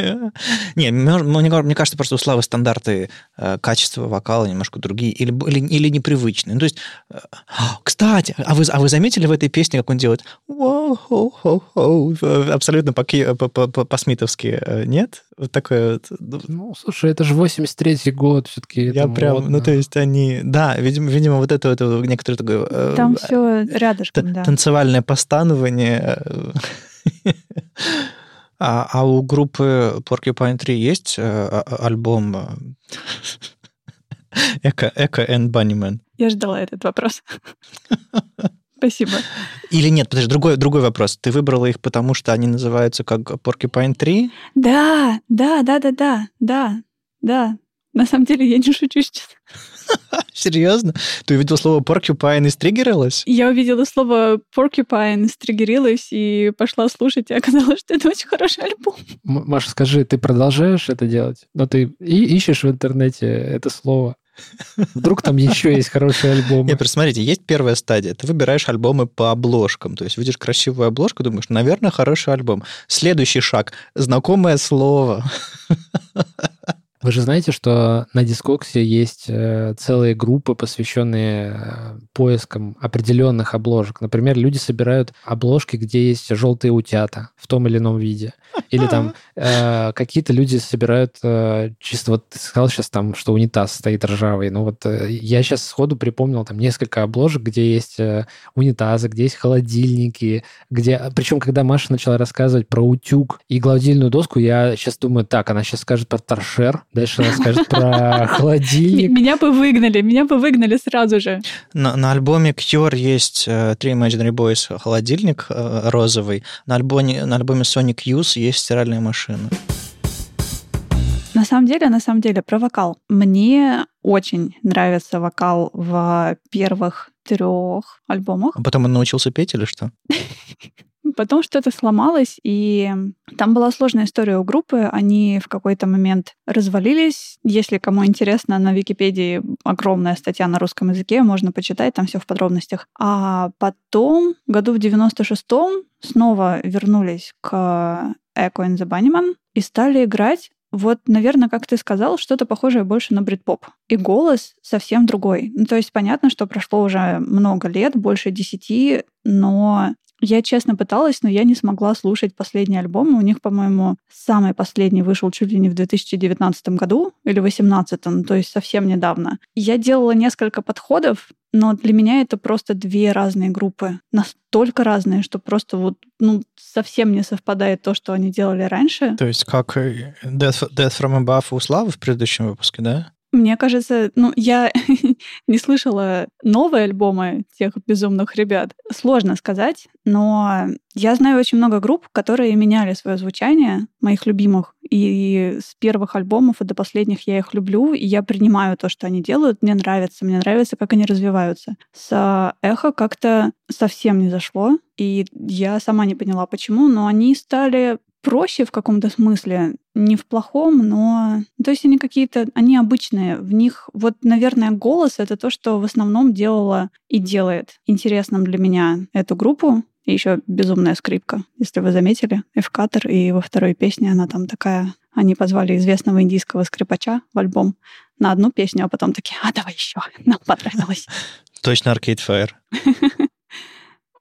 Не, 0.77 0.91
мне, 0.91 1.63
мне- 1.63 1.75
кажется, 1.75 1.97
просто 1.97 2.15
у 2.15 2.19
Славы 2.19 2.43
стандарты 2.43 3.11
э, 3.37 3.59
качества 3.59 4.07
вокала 4.07 4.47
немножко 4.47 4.79
другие 4.79 5.13
или, 5.13 5.33
или, 5.69 5.89
непривычные. 5.89 6.55
Ну, 6.55 6.61
то 6.61 6.65
есть, 6.65 6.77
э, 7.11 7.19
кстати, 7.83 8.35
а 8.39 8.55
вы, 8.55 8.65
а 8.71 8.81
вы 8.81 8.89
заметили 8.89 9.27
в 9.27 9.33
этой 9.33 9.49
песне, 9.49 9.81
как 9.81 9.91
он 9.91 9.99
делает 9.99 10.25
абсолютно 12.53 12.93
по-смитовски, 12.93 14.59
э, 14.61 14.85
нет? 14.85 15.25
Вот 15.37 15.53
такое 15.53 15.95
вот. 15.95 16.07
ну, 16.19 16.41
Ну, 16.49 16.75
слушай, 16.75 17.11
это 17.11 17.25
же 17.25 17.35
83-й 17.35 18.11
год, 18.11 18.49
все-таки. 18.49 18.87
Я 18.87 19.09
прям, 19.09 19.51
ну, 19.51 19.61
то 19.61 19.71
есть 19.71 19.97
они, 19.97 20.41
да, 20.43 20.77
видимо, 20.77 21.11
видимо 21.11 21.37
вот 21.37 21.53
это, 21.53 21.69
это 21.69 21.85
некоторые 22.07 22.39
такое... 22.39 22.95
там 22.95 23.17
все 23.17 23.63
рядышком, 23.65 24.33
да. 24.33 24.45
танцевальное 24.45 25.03
постанование. 25.03 26.23
А, 28.59 28.89
а 28.91 29.05
у 29.05 29.23
группы 29.23 30.01
Porcupine 30.09 30.57
3 30.57 30.79
есть 30.79 31.17
э, 31.19 31.23
а- 31.23 31.63
а- 31.67 31.87
альбом 31.87 32.35
Эко, 34.63 34.93
Эко 34.95 35.25
and 35.25 35.51
Bunnyman? 35.51 35.99
Я 36.19 36.31
ждала 36.31 36.61
этот 36.61 36.85
вопрос. 36.85 37.23
Спасибо. 38.79 39.13
Или 39.71 39.89
нет, 39.89 40.09
подожди, 40.09 40.29
другой, 40.29 40.57
другой 40.57 40.83
вопрос. 40.83 41.17
Ты 41.17 41.31
выбрала 41.31 41.67
их, 41.67 41.81
потому 41.81 42.15
что 42.15 42.33
они 42.33 42.47
называются 42.47 43.05
как 43.05 43.21
Porcupine 43.21 43.95
3? 43.95 44.31
Да, 44.55 45.21
да, 45.29 45.63
да, 45.63 45.79
да, 45.79 45.93
да, 45.93 46.27
да, 46.41 46.83
да. 47.23 47.59
На 47.97 48.05
самом 48.05 48.27
деле 48.27 48.47
я 48.47 48.59
не 48.59 48.73
шучу 48.75 49.01
сейчас. 49.01 49.27
Серьезно? 50.35 50.93
Ты 51.25 51.37
увидела 51.37 51.57
слово 51.57 51.81
Porcupine 51.81 52.47
и 52.47 52.51
стриггерилась? 52.51 53.23
Я 53.25 53.49
увидела 53.49 53.85
слово 53.87 54.39
porcupine, 54.55 55.27
стригерилась 55.29 56.09
и 56.11 56.53
пошла 56.59 56.91
слушать, 56.91 57.31
и 57.31 57.35
оказалось, 57.35 57.81
что 57.81 57.95
это 57.95 58.09
очень 58.11 58.29
хороший 58.29 58.65
альбом. 58.65 58.97
М- 59.27 59.45
Маша, 59.47 59.71
скажи, 59.71 60.05
ты 60.05 60.19
продолжаешь 60.19 60.91
это 60.91 61.07
делать? 61.07 61.47
Но 61.55 61.67
ты 61.67 61.95
и 61.99 62.37
ищешь 62.37 62.65
в 62.65 62.69
интернете 62.69 63.29
это 63.29 63.71
слово. 63.71 64.17
Вдруг 64.95 65.23
там 65.23 65.39
еще 65.39 65.75
есть 65.75 65.89
хорошие 65.89 66.35
альбомы. 66.35 66.65
Нет, 66.69 66.87
смотрите, 66.87 67.23
есть 67.23 67.47
первая 67.47 67.77
стадия. 67.77 68.13
Ты 68.13 68.27
выбираешь 68.27 68.69
альбомы 68.69 69.07
по 69.07 69.31
обложкам. 69.31 69.97
То 69.97 70.05
есть 70.05 70.19
видишь 70.19 70.37
красивую 70.37 70.89
обложку, 70.89 71.23
думаешь, 71.23 71.49
наверное, 71.49 71.91
хороший 71.91 72.35
альбом. 72.35 72.63
Следующий 72.89 73.41
шаг. 73.41 73.73
Знакомое 73.95 74.59
слово. 74.59 75.25
Вы 77.07 77.13
же 77.13 77.23
знаете, 77.23 77.53
что 77.53 78.09
на 78.15 78.25
Дискоксе 78.25 78.85
есть 78.85 79.27
э, 79.29 79.75
целые 79.79 80.17
группы, 80.17 80.57
посвященные 80.57 81.53
э, 81.55 81.99
поискам 82.13 82.77
определенных 82.81 83.55
обложек. 83.55 84.01
Например, 84.01 84.37
люди 84.37 84.57
собирают 84.57 85.13
обложки, 85.25 85.77
где 85.77 86.09
есть 86.09 86.35
желтые 86.35 86.73
утята 86.73 87.31
в 87.37 87.47
том 87.47 87.69
или 87.69 87.79
ином 87.79 87.99
виде. 87.99 88.33
Или 88.71 88.89
там 88.89 89.15
э, 89.37 89.93
какие-то 89.93 90.33
люди 90.33 90.57
собирают 90.57 91.15
э, 91.23 91.75
чисто 91.79 92.11
вот 92.11 92.29
ты 92.29 92.41
сказал 92.41 92.69
сейчас 92.69 92.91
там, 92.91 93.15
что 93.15 93.35
унитаз 93.35 93.75
стоит 93.75 94.05
ржавый. 94.05 94.51
Ну 94.51 94.65
вот 94.65 94.85
э, 94.85 95.07
я 95.09 95.45
сейчас 95.45 95.65
сходу 95.65 95.95
припомнил 95.95 96.45
там 96.45 96.59
несколько 96.59 97.05
обложек, 97.05 97.43
где 97.43 97.73
есть 97.73 98.01
э, 98.01 98.27
унитазы, 98.57 99.07
где 99.07 99.23
есть 99.23 99.37
холодильники, 99.37 100.43
где... 100.71 101.01
Причем, 101.15 101.39
когда 101.39 101.63
Маша 101.63 101.93
начала 101.93 102.19
рассказывать 102.19 102.67
про 102.67 102.85
утюг 102.85 103.39
и 103.49 103.61
гладильную 103.61 104.11
доску, 104.11 104.41
я 104.41 104.75
сейчас 104.75 104.99
думаю, 104.99 105.25
так, 105.25 105.49
она 105.51 105.63
сейчас 105.63 105.83
скажет 105.83 106.09
про 106.09 106.19
торшер, 106.19 106.83
дальше 106.97 107.23
она 107.23 107.33
скажет 107.33 107.69
про 107.69 108.27
холодильник. 108.31 109.11
Меня 109.11 109.37
бы 109.37 109.53
выгнали, 109.53 110.01
меня 110.01 110.25
бы 110.25 110.39
выгнали 110.39 110.77
сразу 110.77 111.21
же. 111.21 111.41
На, 111.75 111.97
на 111.97 112.13
альбоме 112.13 112.51
Cure 112.51 112.97
есть 112.97 113.45
э, 113.47 113.75
Three 113.79 113.93
Imaginary 113.93 114.31
Boys 114.31 114.79
холодильник 114.79 115.47
э, 115.51 115.91
розовый. 115.91 116.43
На 116.67 116.75
альбоме, 116.75 117.25
на 117.25 117.37
альбоме 117.37 117.63
Sonic 117.63 118.01
Youth 118.07 118.39
есть 118.39 118.59
стиральная 118.59 119.01
машина. 119.01 119.49
На 121.35 121.45
самом 121.45 121.67
деле, 121.67 121.91
на 121.91 122.01
самом 122.01 122.23
деле, 122.23 122.41
про 122.41 122.59
вокал. 122.59 122.99
Мне 123.11 123.85
очень 124.03 124.57
нравится 124.63 125.21
вокал 125.21 125.71
в 125.75 126.37
первых 126.51 127.11
трех 127.29 128.01
альбомах. 128.09 128.57
А 128.57 128.63
потом 128.63 128.87
он 128.87 128.93
научился 128.95 129.31
петь 129.31 129.55
или 129.55 129.67
что? 129.67 129.91
Потом 131.15 131.43
что-то 131.43 131.71
сломалось, 131.71 132.39
и 132.43 132.93
там 133.37 133.55
была 133.55 133.71
сложная 133.71 134.05
история 134.05 134.39
у 134.39 134.45
группы. 134.45 134.89
Они 134.93 135.41
в 135.43 135.49
какой-то 135.49 135.87
момент 135.87 136.35
развалились. 136.47 137.39
Если 137.45 137.79
кому 137.79 138.05
интересно, 138.05 138.59
на 138.59 138.73
Википедии 138.73 139.43
огромная 139.65 140.17
статья 140.17 140.49
на 140.49 140.59
русском 140.59 140.91
языке, 140.91 141.23
можно 141.23 141.53
почитать, 141.53 141.95
там 141.95 142.07
все 142.07 142.19
в 142.19 142.27
подробностях. 142.27 142.89
А 142.99 143.51
потом, 143.59 144.35
году 144.47 144.73
в 144.73 144.77
96-м, 144.77 145.85
снова 146.01 146.61
вернулись 146.63 147.33
к 147.41 148.15
Echo 148.37 148.67
and 148.67 148.77
the 148.77 148.87
Bunnyman 148.87 149.35
и 149.55 149.61
стали 149.61 150.05
играть 150.05 150.51
вот, 150.73 150.99
наверное, 151.07 151.49
как 151.49 151.67
ты 151.67 151.77
сказал, 151.77 152.19
что-то 152.19 152.45
похожее 152.45 152.85
больше 152.85 153.15
на 153.15 153.23
брит-поп. 153.23 153.67
И 153.89 153.97
голос 153.97 154.55
совсем 154.63 155.07
другой. 155.07 155.53
Ну, 155.55 155.65
то 155.65 155.77
есть 155.77 155.93
понятно, 155.93 156.29
что 156.29 156.47
прошло 156.47 156.83
уже 156.83 157.19
много 157.21 157.69
лет, 157.69 157.97
больше 157.97 158.31
десяти, 158.31 159.05
но 159.25 159.95
я 160.21 160.43
честно 160.43 160.77
пыталась, 160.77 161.23
но 161.23 161.29
я 161.29 161.45
не 161.45 161.55
смогла 161.55 161.95
слушать 161.95 162.35
последний 162.35 162.79
альбом. 162.79 163.17
У 163.17 163.21
них, 163.21 163.41
по-моему, 163.41 163.97
самый 164.11 164.55
последний 164.55 165.03
вышел 165.03 165.31
чуть 165.31 165.51
ли 165.51 165.59
не 165.59 165.69
в 165.69 165.75
2019 165.75 166.69
году 166.71 167.13
или 167.25 167.41
2018, 167.41 168.01
ну, 168.07 168.25
то 168.25 168.35
есть 168.35 168.51
совсем 168.51 168.87
недавно. 168.87 169.39
Я 169.55 169.79
делала 169.79 170.13
несколько 170.13 170.63
подходов, 170.63 171.29
но 171.53 171.75
для 171.75 171.93
меня 171.93 172.21
это 172.21 172.37
просто 172.37 172.75
две 172.75 173.13
разные 173.13 173.51
группы. 173.51 174.01
Настолько 174.13 174.85
разные, 174.85 175.23
что 175.23 175.39
просто 175.39 175.77
вот 175.77 175.97
ну, 176.19 176.43
совсем 176.57 177.13
не 177.13 177.23
совпадает 177.23 177.83
то, 177.83 177.95
что 177.95 178.13
они 178.13 178.31
делали 178.31 178.63
раньше. 178.63 179.17
То 179.17 179.27
есть 179.27 179.45
как 179.45 179.77
Death, 179.77 180.71
Death 180.75 181.01
from 181.01 181.25
Above 181.25 181.47
у 181.51 181.61
Славы 181.61 181.91
в 181.91 181.99
предыдущем 181.99 182.49
выпуске, 182.49 182.83
да? 182.83 183.13
Мне 183.37 183.59
кажется, 183.59 184.11
ну, 184.15 184.33
я 184.35 184.73
не 185.47 185.59
слышала 185.59 186.27
новые 186.43 186.85
альбомы 186.85 187.45
тех 187.59 187.75
безумных 187.87 188.35
ребят. 188.37 188.75
Сложно 188.91 189.37
сказать, 189.37 189.89
но 190.07 190.69
я 190.95 191.15
знаю 191.17 191.39
очень 191.39 191.59
много 191.59 191.79
групп, 191.79 192.09
которые 192.13 192.57
меняли 192.57 192.95
свое 192.95 193.19
звучание, 193.19 193.89
моих 194.01 194.25
любимых. 194.25 194.75
И 194.89 195.59
с 195.61 195.75
первых 195.79 196.17
альбомов 196.17 196.63
и 196.63 196.65
до 196.65 196.75
последних 196.75 197.27
я 197.27 197.39
их 197.39 197.53
люблю, 197.53 197.93
и 197.93 198.07
я 198.07 198.23
принимаю 198.23 198.79
то, 198.79 198.89
что 198.89 199.07
они 199.07 199.23
делают. 199.23 199.61
Мне 199.61 199.75
нравится, 199.75 200.25
мне 200.25 200.39
нравится, 200.39 200.77
как 200.77 200.95
они 200.95 201.05
развиваются. 201.05 201.77
С 201.93 202.55
эхо 202.63 202.93
как-то 202.93 203.53
совсем 203.71 204.19
не 204.19 204.31
зашло, 204.31 204.79
и 204.97 205.27
я 205.35 205.79
сама 205.81 206.07
не 206.07 206.15
поняла, 206.15 206.47
почему, 206.47 206.89
но 206.89 207.07
они 207.07 207.35
стали 207.35 207.99
проще 208.27 208.65
в 208.65 208.73
каком-то 208.73 209.09
смысле, 209.09 209.77
не 209.95 210.17
в 210.17 210.27
плохом, 210.27 210.79
но... 210.79 211.43
То 211.65 211.71
есть 211.71 211.85
они 211.85 211.97
какие-то... 211.97 212.49
Они 212.55 212.77
обычные. 212.77 213.37
В 213.37 213.53
них, 213.53 213.89
вот, 213.93 214.17
наверное, 214.23 214.73
голос— 214.73 215.15
это 215.19 215.37
то, 215.37 215.49
что 215.49 215.79
в 215.79 215.85
основном 215.85 216.35
делало 216.35 216.91
и 217.07 217.21
делает 217.21 217.79
интересным 217.87 218.45
для 218.45 218.59
меня 218.59 218.99
эту 219.13 219.37
группу. 219.37 219.85
И 220.07 220.13
еще 220.13 220.41
безумная 220.49 220.97
скрипка, 220.97 221.45
если 221.57 221.79
вы 221.79 221.93
заметили. 221.93 222.43
Эвкатор, 222.57 223.07
и 223.07 223.31
во 223.31 223.41
второй 223.41 223.75
песне 223.75 224.11
она 224.11 224.27
там 224.27 224.49
такая... 224.49 224.93
Они 225.15 225.37
позвали 225.37 225.77
известного 225.77 226.21
индийского 226.21 226.65
скрипача 226.65 227.21
в 227.33 227.39
альбом 227.39 227.77
на 228.19 228.33
одну 228.33 228.51
песню, 228.51 228.87
а 228.87 228.89
потом 228.89 229.13
такие, 229.13 229.37
а 229.45 229.53
давай 229.53 229.75
еще, 229.75 230.01
нам 230.25 230.41
понравилось. 230.45 231.07
Точно 231.63 231.91
Arcade 231.91 232.19
Fire. 232.27 232.51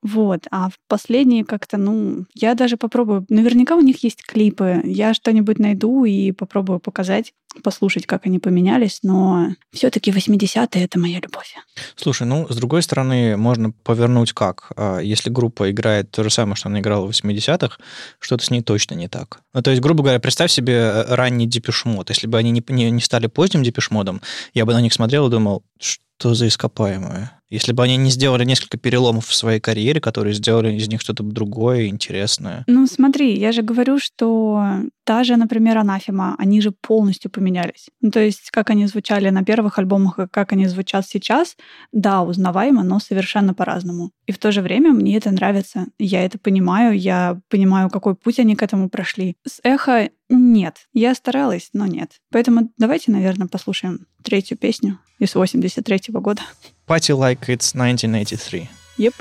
Вот. 0.05 0.45
А 0.51 0.69
в 0.69 0.73
последние 0.87 1.43
как-то, 1.43 1.77
ну, 1.77 2.25
я 2.35 2.53
даже 2.53 2.77
попробую. 2.77 3.25
Наверняка 3.27 3.75
у 3.75 3.81
них 3.81 4.03
есть 4.03 4.23
клипы. 4.23 4.81
Я 4.83 5.15
что-нибудь 5.15 5.57
найду 5.57 6.05
и 6.05 6.31
попробую 6.31 6.79
показать, 6.79 7.33
послушать, 7.63 8.05
как 8.05 8.27
они 8.27 8.37
поменялись. 8.37 8.99
Но 9.01 9.47
все-таки 9.73 10.11
80-е 10.11 10.83
это 10.83 10.99
моя 10.99 11.19
любовь. 11.19 11.55
Слушай, 11.95 12.27
ну, 12.27 12.45
с 12.47 12.55
другой 12.55 12.83
стороны, 12.83 13.35
можно 13.35 13.71
повернуть 13.71 14.31
как? 14.33 14.71
А, 14.75 14.99
Если 14.99 15.31
группа 15.31 15.71
играет 15.71 16.11
то 16.11 16.23
же 16.23 16.29
самое, 16.29 16.55
что 16.55 16.69
она 16.69 16.81
играла 16.81 17.07
в 17.07 17.09
80-х, 17.09 17.79
что-то 18.19 18.45
с 18.45 18.51
ней 18.51 18.61
точно 18.61 18.93
не 18.93 19.07
так. 19.07 19.39
Ну, 19.55 19.63
то 19.63 19.71
есть, 19.71 19.81
грубо 19.81 20.03
говоря, 20.03 20.19
представь 20.19 20.51
себе 20.51 20.73
э, 20.73 21.15
ранний 21.15 21.47
депешмод. 21.47 22.09
Если 22.09 22.27
бы 22.27 22.37
они 22.37 22.51
не, 22.51 22.63
не, 22.69 22.91
не 22.91 23.01
стали 23.01 23.25
поздним 23.25 23.63
депешмодом, 23.63 24.21
я 24.53 24.67
бы 24.67 24.73
на 24.73 24.81
них 24.81 24.93
смотрел 24.93 25.27
и 25.27 25.31
думал, 25.31 25.63
что 25.79 26.04
за 26.21 26.47
ископаемое? 26.47 27.41
Если 27.49 27.73
бы 27.73 27.83
они 27.83 27.97
не 27.97 28.09
сделали 28.09 28.43
несколько 28.43 28.77
переломов 28.77 29.27
в 29.27 29.35
своей 29.35 29.59
карьере, 29.59 30.01
которые 30.01 30.33
сделали 30.33 30.73
из 30.73 30.87
них 30.87 31.01
что-то 31.01 31.23
другое, 31.23 31.87
интересное. 31.87 32.63
Ну, 32.67 32.87
смотри, 32.87 33.37
я 33.37 33.51
же 33.51 33.61
говорю, 33.61 33.99
что 33.99 34.81
даже, 35.05 35.35
например, 35.37 35.77
Анафема, 35.77 36.35
они 36.37 36.61
же 36.61 36.71
полностью 36.71 37.29
поменялись. 37.29 37.89
Ну, 38.01 38.11
то 38.11 38.19
есть, 38.19 38.49
как 38.51 38.69
они 38.69 38.87
звучали 38.87 39.29
на 39.29 39.43
первых 39.43 39.77
альбомах 39.79 40.19
и 40.19 40.27
как 40.27 40.51
они 40.51 40.67
звучат 40.67 41.07
сейчас, 41.07 41.55
да, 41.91 42.23
узнаваемо, 42.23 42.83
но 42.83 42.99
совершенно 42.99 43.53
по-разному. 43.53 44.11
И 44.25 44.31
в 44.31 44.37
то 44.37 44.51
же 44.51 44.61
время 44.61 44.91
мне 44.91 45.17
это 45.17 45.31
нравится. 45.31 45.87
Я 45.99 46.23
это 46.25 46.39
понимаю, 46.39 46.97
я 46.97 47.39
понимаю, 47.49 47.89
какой 47.89 48.15
путь 48.15 48.39
они 48.39 48.55
к 48.55 48.63
этому 48.63 48.89
прошли. 48.89 49.37
С 49.45 49.59
эхо 49.63 50.09
нет. 50.29 50.87
Я 50.93 51.13
старалась, 51.13 51.69
но 51.73 51.85
нет. 51.85 52.13
Поэтому 52.31 52.71
давайте, 52.77 53.11
наверное, 53.11 53.47
послушаем 53.47 54.07
третью 54.23 54.57
песню 54.57 54.99
из 55.19 55.35
83 55.35 56.11
-го 56.11 56.21
года. 56.21 56.41
Party 56.87 57.13
like 57.13 57.47
it's 57.47 57.75
1983. 57.75 58.69
Yep. 58.97 59.13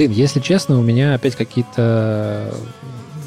Блин, 0.00 0.12
если 0.12 0.40
честно, 0.40 0.78
у 0.78 0.82
меня 0.82 1.12
опять 1.12 1.36
какие-то 1.36 2.54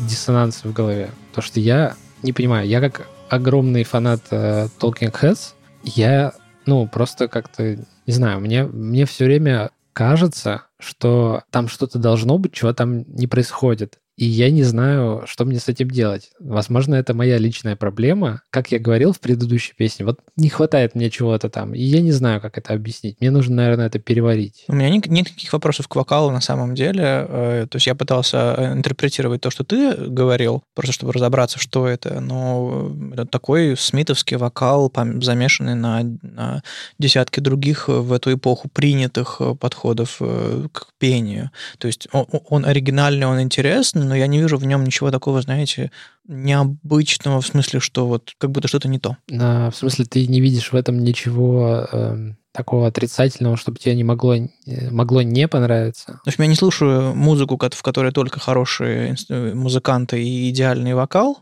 диссонансы 0.10 0.68
в 0.68 0.74
голове. 0.74 1.12
То, 1.32 1.40
что 1.40 1.60
я 1.60 1.94
не 2.24 2.34
понимаю, 2.34 2.68
я 2.68 2.82
как 2.82 3.06
огромный 3.30 3.84
фанат 3.84 4.22
э, 4.32 4.70
Talking 4.80 5.12
Heads, 5.12 5.54
я, 5.84 6.34
ну, 6.66 6.88
просто 6.88 7.28
как-то, 7.28 7.78
не 8.08 8.14
знаю, 8.14 8.40
мне, 8.40 8.64
мне 8.64 9.06
все 9.06 9.26
время 9.26 9.70
кажется, 9.94 10.64
что 10.80 11.44
там 11.52 11.68
что-то 11.68 12.00
должно 12.00 12.40
быть, 12.40 12.54
чего 12.54 12.74
там 12.74 13.04
не 13.08 13.28
происходит. 13.28 14.00
И 14.16 14.26
я 14.26 14.52
не 14.52 14.64
знаю, 14.64 15.24
что 15.26 15.46
мне 15.46 15.60
с 15.60 15.68
этим 15.68 15.90
делать. 15.90 16.32
Возможно, 16.40 16.96
это 16.96 17.14
моя 17.14 17.38
личная 17.38 17.76
проблема. 17.76 18.42
Как 18.52 18.72
я 18.72 18.80
говорил 18.80 19.12
в 19.12 19.20
предыдущей 19.20 19.74
песне, 19.76 20.06
вот 20.06 20.20
не 20.36 20.50
хватает 20.50 20.94
мне 20.94 21.10
чего-то 21.10 21.50
там. 21.50 21.74
И 21.74 21.82
я 21.82 22.02
не 22.02 22.12
знаю, 22.12 22.40
как 22.40 22.58
это 22.58 22.74
объяснить. 22.74 23.20
Мне 23.20 23.32
нужно, 23.32 23.56
наверное, 23.56 23.88
это 23.88 24.00
переварить. 24.00 24.66
У 24.68 24.74
меня 24.74 24.90
нет 24.90 25.08
никаких 25.08 25.52
вопросов 25.54 25.88
к 25.88 25.96
вокалу 25.96 26.32
на 26.32 26.42
самом 26.42 26.76
деле. 26.76 27.04
Э, 27.04 27.68
То 27.70 27.78
есть 27.78 27.88
я 27.88 27.96
пытался 27.96 28.56
э, 28.58 28.74
интерпретировать 28.74 29.42
то, 29.42 29.50
что 29.50 29.64
ты 29.64 29.94
говорил, 29.96 30.64
просто 30.76 30.94
чтобы 30.94 31.14
разобраться, 31.14 31.60
что 31.60 31.88
это. 31.88 32.20
Но 32.20 32.92
это 33.14 33.26
такой 33.26 33.76
смитовский 33.78 34.38
вокал, 34.38 34.92
замешанный 35.22 35.76
на, 35.76 36.04
на 36.22 36.62
десятки 37.00 37.40
других 37.40 37.86
э, 37.90 37.94
в 37.94 38.14
эту 38.14 38.34
эпоху 38.34 38.70
принятых 38.70 39.38
э, 39.40 39.56
подходов 39.56 40.18
э, 40.20 40.68
к 40.72 40.88
пению. 41.00 41.52
То 41.80 41.88
есть 41.88 42.08
он, 42.12 42.26
он 42.50 42.66
оригинальный, 42.66 43.26
он 43.26 43.42
интересный, 43.42 44.03
но 44.04 44.16
я 44.16 44.28
не 44.28 44.40
вижу 44.40 44.58
в 44.58 44.66
нем 44.66 44.84
ничего 44.84 45.12
такого, 45.12 45.42
знаете, 45.42 45.92
необычного, 46.28 47.42
в 47.42 47.48
смысле, 47.48 47.80
что 47.80 48.08
вот 48.08 48.34
как 48.38 48.52
будто 48.52 48.68
что-то 48.68 48.88
не 48.88 49.00
то. 49.00 49.18
А, 49.32 49.70
в 49.72 49.76
смысле, 49.76 50.06
ты 50.06 50.28
не 50.28 50.42
видишь 50.42 50.72
в 50.72 50.76
этом 50.76 51.00
ничего 51.00 51.88
эм, 51.92 52.38
такого 52.54 52.88
отрицательного, 52.88 53.58
чтобы 53.58 53.80
тебе 53.80 53.96
не 53.96 54.04
могло, 54.04 54.36
э, 54.36 54.48
могло 54.92 55.24
не 55.24 55.48
понравиться? 55.48 56.20
В 56.24 56.28
общем, 56.28 56.44
я 56.44 56.48
не 56.48 56.56
слушаю 56.56 57.16
музыку, 57.16 57.58
в 57.58 57.82
которой 57.82 58.12
только 58.12 58.40
хорошие 58.40 59.16
э, 59.30 59.54
музыканты 59.54 60.24
и 60.24 60.50
идеальный 60.52 60.94
вокал 60.94 61.40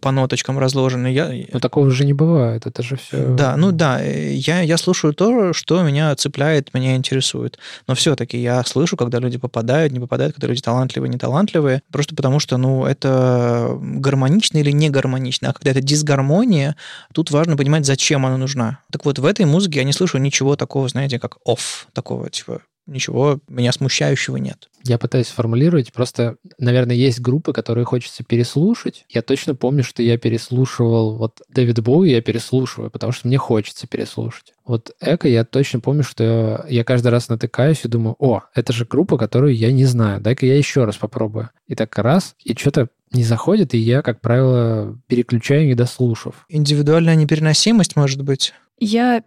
по 0.00 0.10
ноточкам 0.10 0.58
разложенный. 0.58 1.12
Я, 1.12 1.32
Но 1.52 1.58
такого 1.58 1.90
же 1.90 2.04
не 2.04 2.12
бывает. 2.12 2.66
Это 2.66 2.82
же 2.82 2.96
все... 2.96 3.28
Да, 3.28 3.56
ну 3.56 3.72
да, 3.72 4.02
э, 4.02 4.34
я, 4.34 4.60
я 4.60 4.76
слушаю 4.76 5.14
то, 5.14 5.54
что 5.54 5.82
меня 5.82 6.14
цепляет, 6.16 6.74
меня 6.74 6.96
интересует. 6.96 7.58
Но 7.88 7.94
все-таки 7.94 8.36
я 8.40 8.62
слышу, 8.64 8.98
когда 8.98 9.18
люди 9.18 9.38
попадают, 9.38 9.92
не 9.92 10.00
попадают, 10.00 10.34
когда 10.34 10.48
люди 10.48 10.60
талантливые, 10.60 11.08
не 11.08 11.18
талантливые, 11.18 11.82
просто 11.90 12.14
потому 12.14 12.38
что, 12.40 12.58
ну, 12.58 12.84
это 12.84 13.78
гармонично 13.80 14.58
или 14.58 14.70
не 14.70 14.90
гармонично. 14.90 15.48
А 15.48 15.52
когда 15.54 15.70
это 15.70 15.80
дисгармония, 15.80 16.76
тут 17.14 17.30
важно 17.30 17.56
понимать, 17.56 17.86
зачем 17.86 18.26
она 18.26 18.36
нужна. 18.36 18.80
Так 18.90 19.06
вот, 19.06 19.18
в 19.18 19.24
этой 19.24 19.46
музыке 19.46 19.78
я 19.78 19.84
не 19.84 19.94
слышу 19.94 20.18
ничего 20.18 20.41
такого, 20.56 20.88
знаете, 20.88 21.18
как 21.18 21.38
off, 21.46 21.86
такого, 21.92 22.30
типа, 22.30 22.62
ничего 22.86 23.40
меня 23.48 23.72
смущающего 23.72 24.36
нет. 24.36 24.68
Я 24.84 24.98
пытаюсь 24.98 25.28
формулировать. 25.28 25.92
Просто, 25.92 26.36
наверное, 26.58 26.96
есть 26.96 27.20
группы, 27.20 27.52
которые 27.52 27.84
хочется 27.84 28.24
переслушать. 28.24 29.04
Я 29.08 29.22
точно 29.22 29.54
помню, 29.54 29.84
что 29.84 30.02
я 30.02 30.18
переслушивал... 30.18 31.16
Вот 31.16 31.42
Дэвид 31.48 31.80
Боуи 31.80 32.10
я 32.10 32.20
переслушиваю, 32.20 32.90
потому 32.90 33.12
что 33.12 33.28
мне 33.28 33.38
хочется 33.38 33.86
переслушать. 33.86 34.54
Вот 34.64 34.94
Эко 35.00 35.28
я 35.28 35.44
точно 35.44 35.80
помню, 35.80 36.02
что 36.02 36.66
я 36.68 36.84
каждый 36.84 37.08
раз 37.08 37.28
натыкаюсь 37.28 37.84
и 37.84 37.88
думаю, 37.88 38.16
о, 38.18 38.42
это 38.54 38.72
же 38.72 38.84
группа, 38.84 39.16
которую 39.16 39.54
я 39.54 39.70
не 39.70 39.84
знаю. 39.84 40.20
Дай-ка 40.20 40.46
я 40.46 40.56
еще 40.56 40.84
раз 40.84 40.96
попробую. 40.96 41.50
И 41.66 41.74
так 41.74 41.96
раз, 41.98 42.34
и 42.42 42.54
что-то 42.54 42.88
не 43.12 43.22
заходит, 43.24 43.74
и 43.74 43.78
я, 43.78 44.02
как 44.02 44.20
правило, 44.20 44.98
переключаю, 45.06 45.66
не 45.66 45.74
дослушав. 45.74 46.46
Индивидуальная 46.48 47.14
непереносимость, 47.14 47.94
может 47.94 48.22
быть. 48.22 48.54
Я 48.78 49.22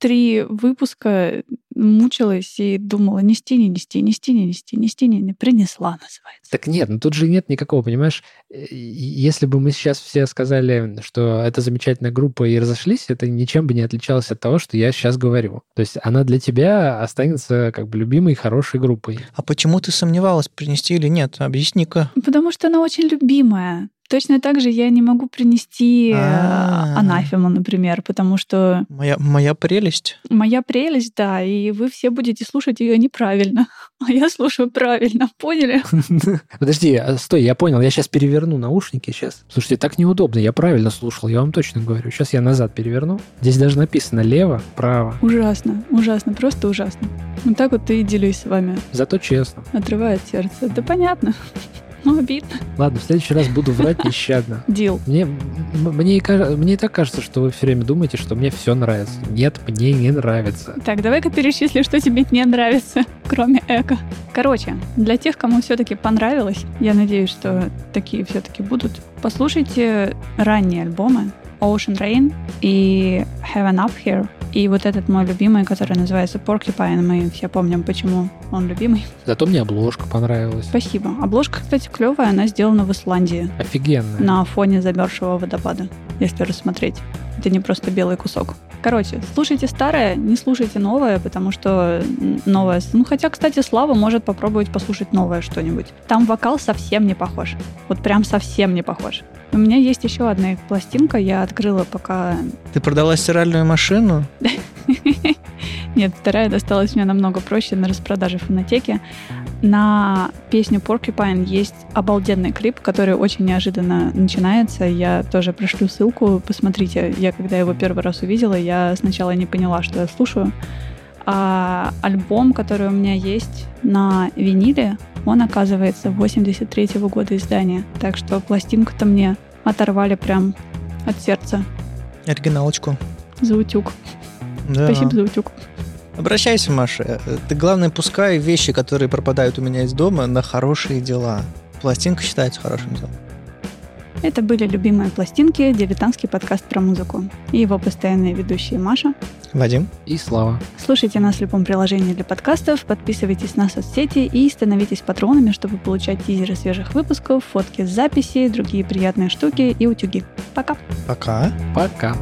53 0.00 0.46
выпуска 0.48 1.42
мучилась 1.74 2.58
и 2.58 2.78
думала, 2.78 3.20
нести, 3.20 3.56
не 3.56 3.68
нести, 3.68 4.02
нести, 4.02 4.32
не 4.32 4.46
нести, 4.46 4.76
нести, 4.76 5.06
не, 5.06 5.20
не 5.20 5.32
принесла, 5.32 5.92
называется. 5.92 6.50
Так 6.50 6.66
нет, 6.66 6.88
ну 6.88 6.98
тут 6.98 7.14
же 7.14 7.28
нет 7.28 7.48
никакого, 7.48 7.82
понимаешь? 7.82 8.22
Э, 8.50 8.64
Если 8.70 9.46
бы 9.46 9.60
мы 9.60 9.70
сейчас 9.70 9.98
все 10.00 10.26
сказали, 10.26 11.00
что 11.02 11.42
это 11.42 11.60
замечательная 11.60 12.10
группа 12.10 12.44
и 12.44 12.58
разошлись, 12.58 13.06
это 13.08 13.28
ничем 13.28 13.66
бы 13.66 13.74
не 13.74 13.82
отличалось 13.82 14.30
от 14.30 14.40
того, 14.40 14.58
что 14.58 14.76
я 14.76 14.92
сейчас 14.92 15.16
говорю. 15.16 15.62
То 15.74 15.80
есть 15.80 15.96
она 16.02 16.24
для 16.24 16.40
тебя 16.40 17.02
останется 17.02 17.70
как 17.74 17.88
бы 17.88 17.98
любимой, 17.98 18.34
хорошей 18.34 18.80
группой. 18.80 19.20
А 19.34 19.42
почему 19.42 19.80
ты 19.80 19.92
сомневалась, 19.92 20.48
принести 20.48 20.94
или 20.94 21.08
нет? 21.08 21.36
Объясни-ка. 21.38 22.10
Потому 22.24 22.52
что 22.52 22.66
она 22.66 22.80
очень 22.80 23.04
любимая. 23.04 23.88
Точно 24.10 24.40
так 24.40 24.60
же 24.60 24.70
я 24.70 24.90
не 24.90 25.02
могу 25.02 25.28
принести 25.28 26.10
э, 26.10 26.16
А. 26.18 26.96
анафему, 26.98 27.48
например, 27.48 28.02
потому 28.02 28.36
что 28.36 28.84
Моя, 28.88 29.14
моя 29.20 29.54
прелесть. 29.54 30.18
моя 30.28 30.62
прелесть, 30.62 31.14
да, 31.16 31.40
и 31.42 31.70
вы 31.70 31.88
все 31.88 32.10
будете 32.10 32.44
слушать 32.44 32.80
ее 32.80 32.98
неправильно. 32.98 33.66
А 34.02 34.10
я 34.10 34.30
слушаю 34.30 34.70
правильно, 34.70 35.28
поняли? 35.36 35.82
Подожди, 36.58 36.96
а, 36.96 37.18
стой, 37.18 37.42
я 37.42 37.54
понял, 37.54 37.82
я 37.82 37.90
сейчас 37.90 38.08
переверну 38.08 38.56
наушники 38.56 39.10
сейчас. 39.10 39.44
Слушайте, 39.50 39.76
так 39.76 39.98
неудобно, 39.98 40.38
я 40.38 40.54
правильно 40.54 40.88
слушал, 40.88 41.28
я 41.28 41.40
вам 41.40 41.52
точно 41.52 41.82
говорю. 41.82 42.10
Сейчас 42.10 42.32
я 42.32 42.40
назад 42.40 42.74
переверну. 42.74 43.20
Здесь 43.42 43.58
даже 43.58 43.76
написано 43.76 44.20
лево, 44.20 44.62
право. 44.74 45.14
Ужасно, 45.20 45.84
ужасно, 45.90 46.32
просто 46.32 46.68
ужасно. 46.68 47.08
Вот 47.44 47.58
так 47.58 47.72
вот 47.72 47.90
и 47.90 48.02
делюсь 48.02 48.38
с 48.38 48.46
вами. 48.46 48.78
Зато 48.92 49.18
честно. 49.18 49.62
Отрывает 49.72 50.22
сердце. 50.32 50.70
Да 50.74 50.80
понятно. 50.82 51.34
Ну, 52.04 52.18
обидно. 52.18 52.56
Ладно, 52.78 52.98
в 52.98 53.02
следующий 53.02 53.34
раз 53.34 53.48
буду 53.48 53.72
врать 53.72 54.04
нещадно. 54.04 54.64
Дил. 54.68 55.00
Мне, 55.06 55.26
мне, 55.74 56.22
мне 56.56 56.72
и 56.74 56.76
так 56.76 56.92
кажется, 56.92 57.20
что 57.20 57.42
вы 57.42 57.50
все 57.50 57.66
время 57.66 57.84
думаете, 57.84 58.16
что 58.16 58.34
мне 58.34 58.50
все 58.50 58.74
нравится. 58.74 59.14
Нет, 59.30 59.60
мне 59.66 59.92
не 59.92 60.10
нравится. 60.10 60.74
Так, 60.84 61.02
давай-ка 61.02 61.30
перечисли, 61.30 61.82
что 61.82 62.00
тебе 62.00 62.24
не 62.30 62.44
нравится, 62.44 63.02
кроме 63.28 63.62
эко. 63.68 63.98
Короче, 64.32 64.76
для 64.96 65.16
тех, 65.16 65.36
кому 65.36 65.60
все-таки 65.60 65.94
понравилось, 65.94 66.64
я 66.80 66.94
надеюсь, 66.94 67.30
что 67.30 67.70
такие 67.92 68.24
все-таки 68.24 68.62
будут, 68.62 68.92
послушайте 69.22 70.16
ранние 70.36 70.82
альбомы 70.82 71.32
Ocean 71.60 71.98
Rain 71.98 72.34
и 72.60 73.24
Heaven 73.54 73.76
Up 73.76 73.92
Here. 74.04 74.28
И 74.52 74.66
вот 74.66 74.84
этот 74.84 75.08
мой 75.08 75.24
любимый, 75.24 75.64
который 75.64 75.96
называется 75.96 76.38
Porcupine, 76.38 77.02
мы 77.02 77.30
все 77.30 77.48
помним, 77.48 77.84
почему 77.84 78.28
он 78.50 78.66
любимый. 78.66 79.04
Зато 79.24 79.46
мне 79.46 79.60
обложка 79.60 80.06
понравилась. 80.08 80.66
Спасибо. 80.66 81.10
Обложка, 81.22 81.60
кстати, 81.60 81.88
клевая, 81.88 82.30
она 82.30 82.48
сделана 82.48 82.84
в 82.84 82.90
Исландии 82.90 83.48
Офигенная. 83.58 84.20
на 84.20 84.44
фоне 84.44 84.82
замерзшего 84.82 85.38
водопада, 85.38 85.86
если 86.18 86.42
рассмотреть. 86.42 86.96
Это 87.38 87.48
не 87.48 87.60
просто 87.60 87.92
белый 87.92 88.16
кусок. 88.16 88.54
Короче, 88.82 89.20
слушайте 89.34 89.66
старое, 89.66 90.14
не 90.16 90.36
слушайте 90.36 90.78
новое, 90.78 91.20
потому 91.20 91.52
что 91.52 92.02
новое... 92.46 92.80
Ну, 92.92 93.04
хотя, 93.04 93.28
кстати, 93.28 93.60
Слава 93.60 93.94
может 93.94 94.24
попробовать 94.24 94.72
послушать 94.72 95.12
новое 95.12 95.42
что-нибудь. 95.42 95.86
Там 96.08 96.24
вокал 96.24 96.58
совсем 96.58 97.06
не 97.06 97.14
похож. 97.14 97.56
Вот 97.88 98.02
прям 98.02 98.24
совсем 98.24 98.74
не 98.74 98.82
похож. 98.82 99.22
У 99.52 99.58
меня 99.58 99.76
есть 99.76 100.04
еще 100.04 100.30
одна 100.30 100.52
их 100.52 100.58
пластинка, 100.68 101.18
я 101.18 101.42
открыла 101.42 101.84
пока... 101.84 102.36
Ты 102.72 102.80
продала 102.80 103.16
стиральную 103.16 103.64
машину? 103.64 104.24
Нет, 105.96 106.12
вторая 106.18 106.48
досталась 106.48 106.94
мне 106.94 107.04
намного 107.04 107.40
проще 107.40 107.74
на 107.74 107.88
распродаже 107.88 108.38
в 108.38 108.42
фонотеке. 108.42 109.00
На 109.60 110.30
песню 110.50 110.78
Porcupine 110.78 111.44
есть 111.44 111.74
обалденный 111.92 112.52
клип, 112.52 112.80
который 112.80 113.14
очень 113.14 113.44
неожиданно 113.44 114.12
начинается. 114.14 114.84
Я 114.84 115.24
тоже 115.24 115.52
пришлю 115.52 115.88
ссылку, 115.88 116.40
посмотрите. 116.46 117.12
Я 117.18 117.32
когда 117.32 117.58
его 117.58 117.74
первый 117.74 118.02
раз 118.02 118.22
увидела, 118.22 118.54
я 118.54 118.94
сначала 118.96 119.32
не 119.32 119.46
поняла, 119.46 119.82
что 119.82 120.00
я 120.00 120.06
слушаю. 120.06 120.52
А 121.26 121.92
альбом, 122.02 122.52
который 122.52 122.88
у 122.88 122.90
меня 122.90 123.14
есть 123.14 123.66
на 123.82 124.30
виниле, 124.36 124.96
он 125.26 125.42
оказывается 125.42 126.10
83 126.10 126.88
года 127.00 127.36
издания. 127.36 127.84
Так 128.00 128.16
что 128.16 128.40
пластинку-то 128.40 129.04
мне 129.04 129.36
оторвали 129.64 130.14
прям 130.14 130.54
от 131.06 131.20
сердца. 131.20 131.62
Оригиналочку. 132.26 132.96
За 133.40 133.56
утюг. 133.56 133.92
Да. 134.68 134.86
Спасибо 134.86 135.10
за 135.10 135.22
утюг. 135.22 135.52
Обращайся, 136.16 136.70
Маша. 136.70 137.20
Ты, 137.48 137.54
главное, 137.54 137.90
пускай 137.90 138.38
вещи, 138.38 138.72
которые 138.72 139.08
пропадают 139.08 139.58
у 139.58 139.62
меня 139.62 139.84
из 139.84 139.92
дома, 139.92 140.26
на 140.26 140.42
хорошие 140.42 141.00
дела. 141.00 141.42
Пластинка 141.80 142.22
считается 142.22 142.60
хорошим 142.60 142.94
делом. 142.94 143.10
Это 144.22 144.42
были 144.42 144.66
любимые 144.66 145.10
пластинки, 145.10 145.72
дилетантский 145.72 146.28
подкаст 146.28 146.64
про 146.64 146.80
музыку. 146.80 147.24
И 147.52 147.58
его 147.58 147.78
постоянные 147.78 148.34
ведущие 148.34 148.78
Маша. 148.78 149.14
Вадим? 149.54 149.88
И 150.06 150.18
слава. 150.18 150.60
Слушайте 150.76 151.20
нас 151.20 151.36
в 151.36 151.40
любом 151.40 151.64
приложении 151.64 152.12
для 152.12 152.24
подкастов, 152.24 152.84
подписывайтесь 152.84 153.56
на 153.56 153.68
соцсети 153.68 154.20
и 154.20 154.48
становитесь 154.50 155.00
патронами, 155.00 155.52
чтобы 155.52 155.78
получать 155.78 156.24
тизеры 156.24 156.54
свежих 156.54 156.94
выпусков, 156.94 157.44
фотки 157.44 157.84
с 157.84 157.90
записей, 157.90 158.48
другие 158.48 158.84
приятные 158.84 159.30
штуки 159.30 159.74
и 159.76 159.86
утюги. 159.86 160.22
Пока! 160.54 160.76
Пока. 161.06 161.50
Пока. 161.74 162.16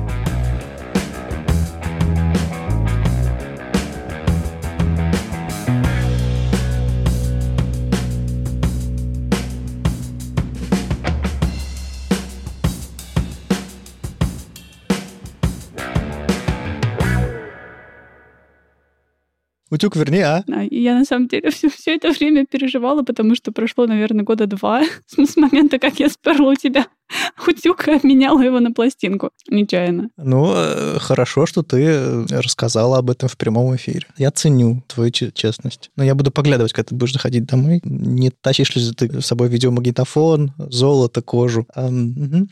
Утюг 19.70 19.96
верни, 19.96 20.20
а? 20.20 20.44
А, 20.50 20.64
и 20.64 20.80
Я 20.80 20.94
на 20.98 21.04
самом 21.04 21.28
деле 21.28 21.50
все, 21.50 21.68
все 21.68 21.94
это 21.94 22.10
время 22.10 22.46
переживала, 22.46 23.02
потому 23.02 23.34
что 23.34 23.52
прошло, 23.52 23.86
наверное, 23.86 24.24
года 24.24 24.46
два 24.46 24.82
с 25.06 25.36
момента, 25.36 25.78
как 25.78 26.00
я 26.00 26.08
сперла 26.08 26.52
у 26.52 26.54
тебя 26.54 26.86
утюг 27.46 27.88
и 27.88 27.92
обменяла 27.92 28.40
его 28.40 28.60
на 28.60 28.72
пластинку. 28.72 29.30
Нечаянно. 29.48 30.10
Ну, 30.16 30.52
э, 30.54 30.98
хорошо, 30.98 31.46
что 31.46 31.62
ты 31.62 31.82
э, 31.82 32.26
рассказала 32.30 32.98
об 32.98 33.10
этом 33.10 33.28
в 33.28 33.36
прямом 33.36 33.74
эфире. 33.76 34.06
Я 34.16 34.30
ценю 34.30 34.82
твою 34.86 35.10
че- 35.10 35.32
честность. 35.32 35.90
Но 35.96 36.04
я 36.04 36.14
буду 36.14 36.30
поглядывать, 36.30 36.72
когда 36.72 36.88
ты 36.88 36.94
будешь 36.94 37.12
заходить 37.12 37.46
домой. 37.46 37.80
Не 37.84 38.30
тащишь 38.30 38.74
ли 38.74 38.92
ты 38.92 39.20
с 39.20 39.26
собой 39.26 39.48
видеомагнитофон, 39.48 40.52
золото, 40.58 41.22
кожу. 41.22 41.66
Ам, 41.74 42.12
мгм. 42.12 42.48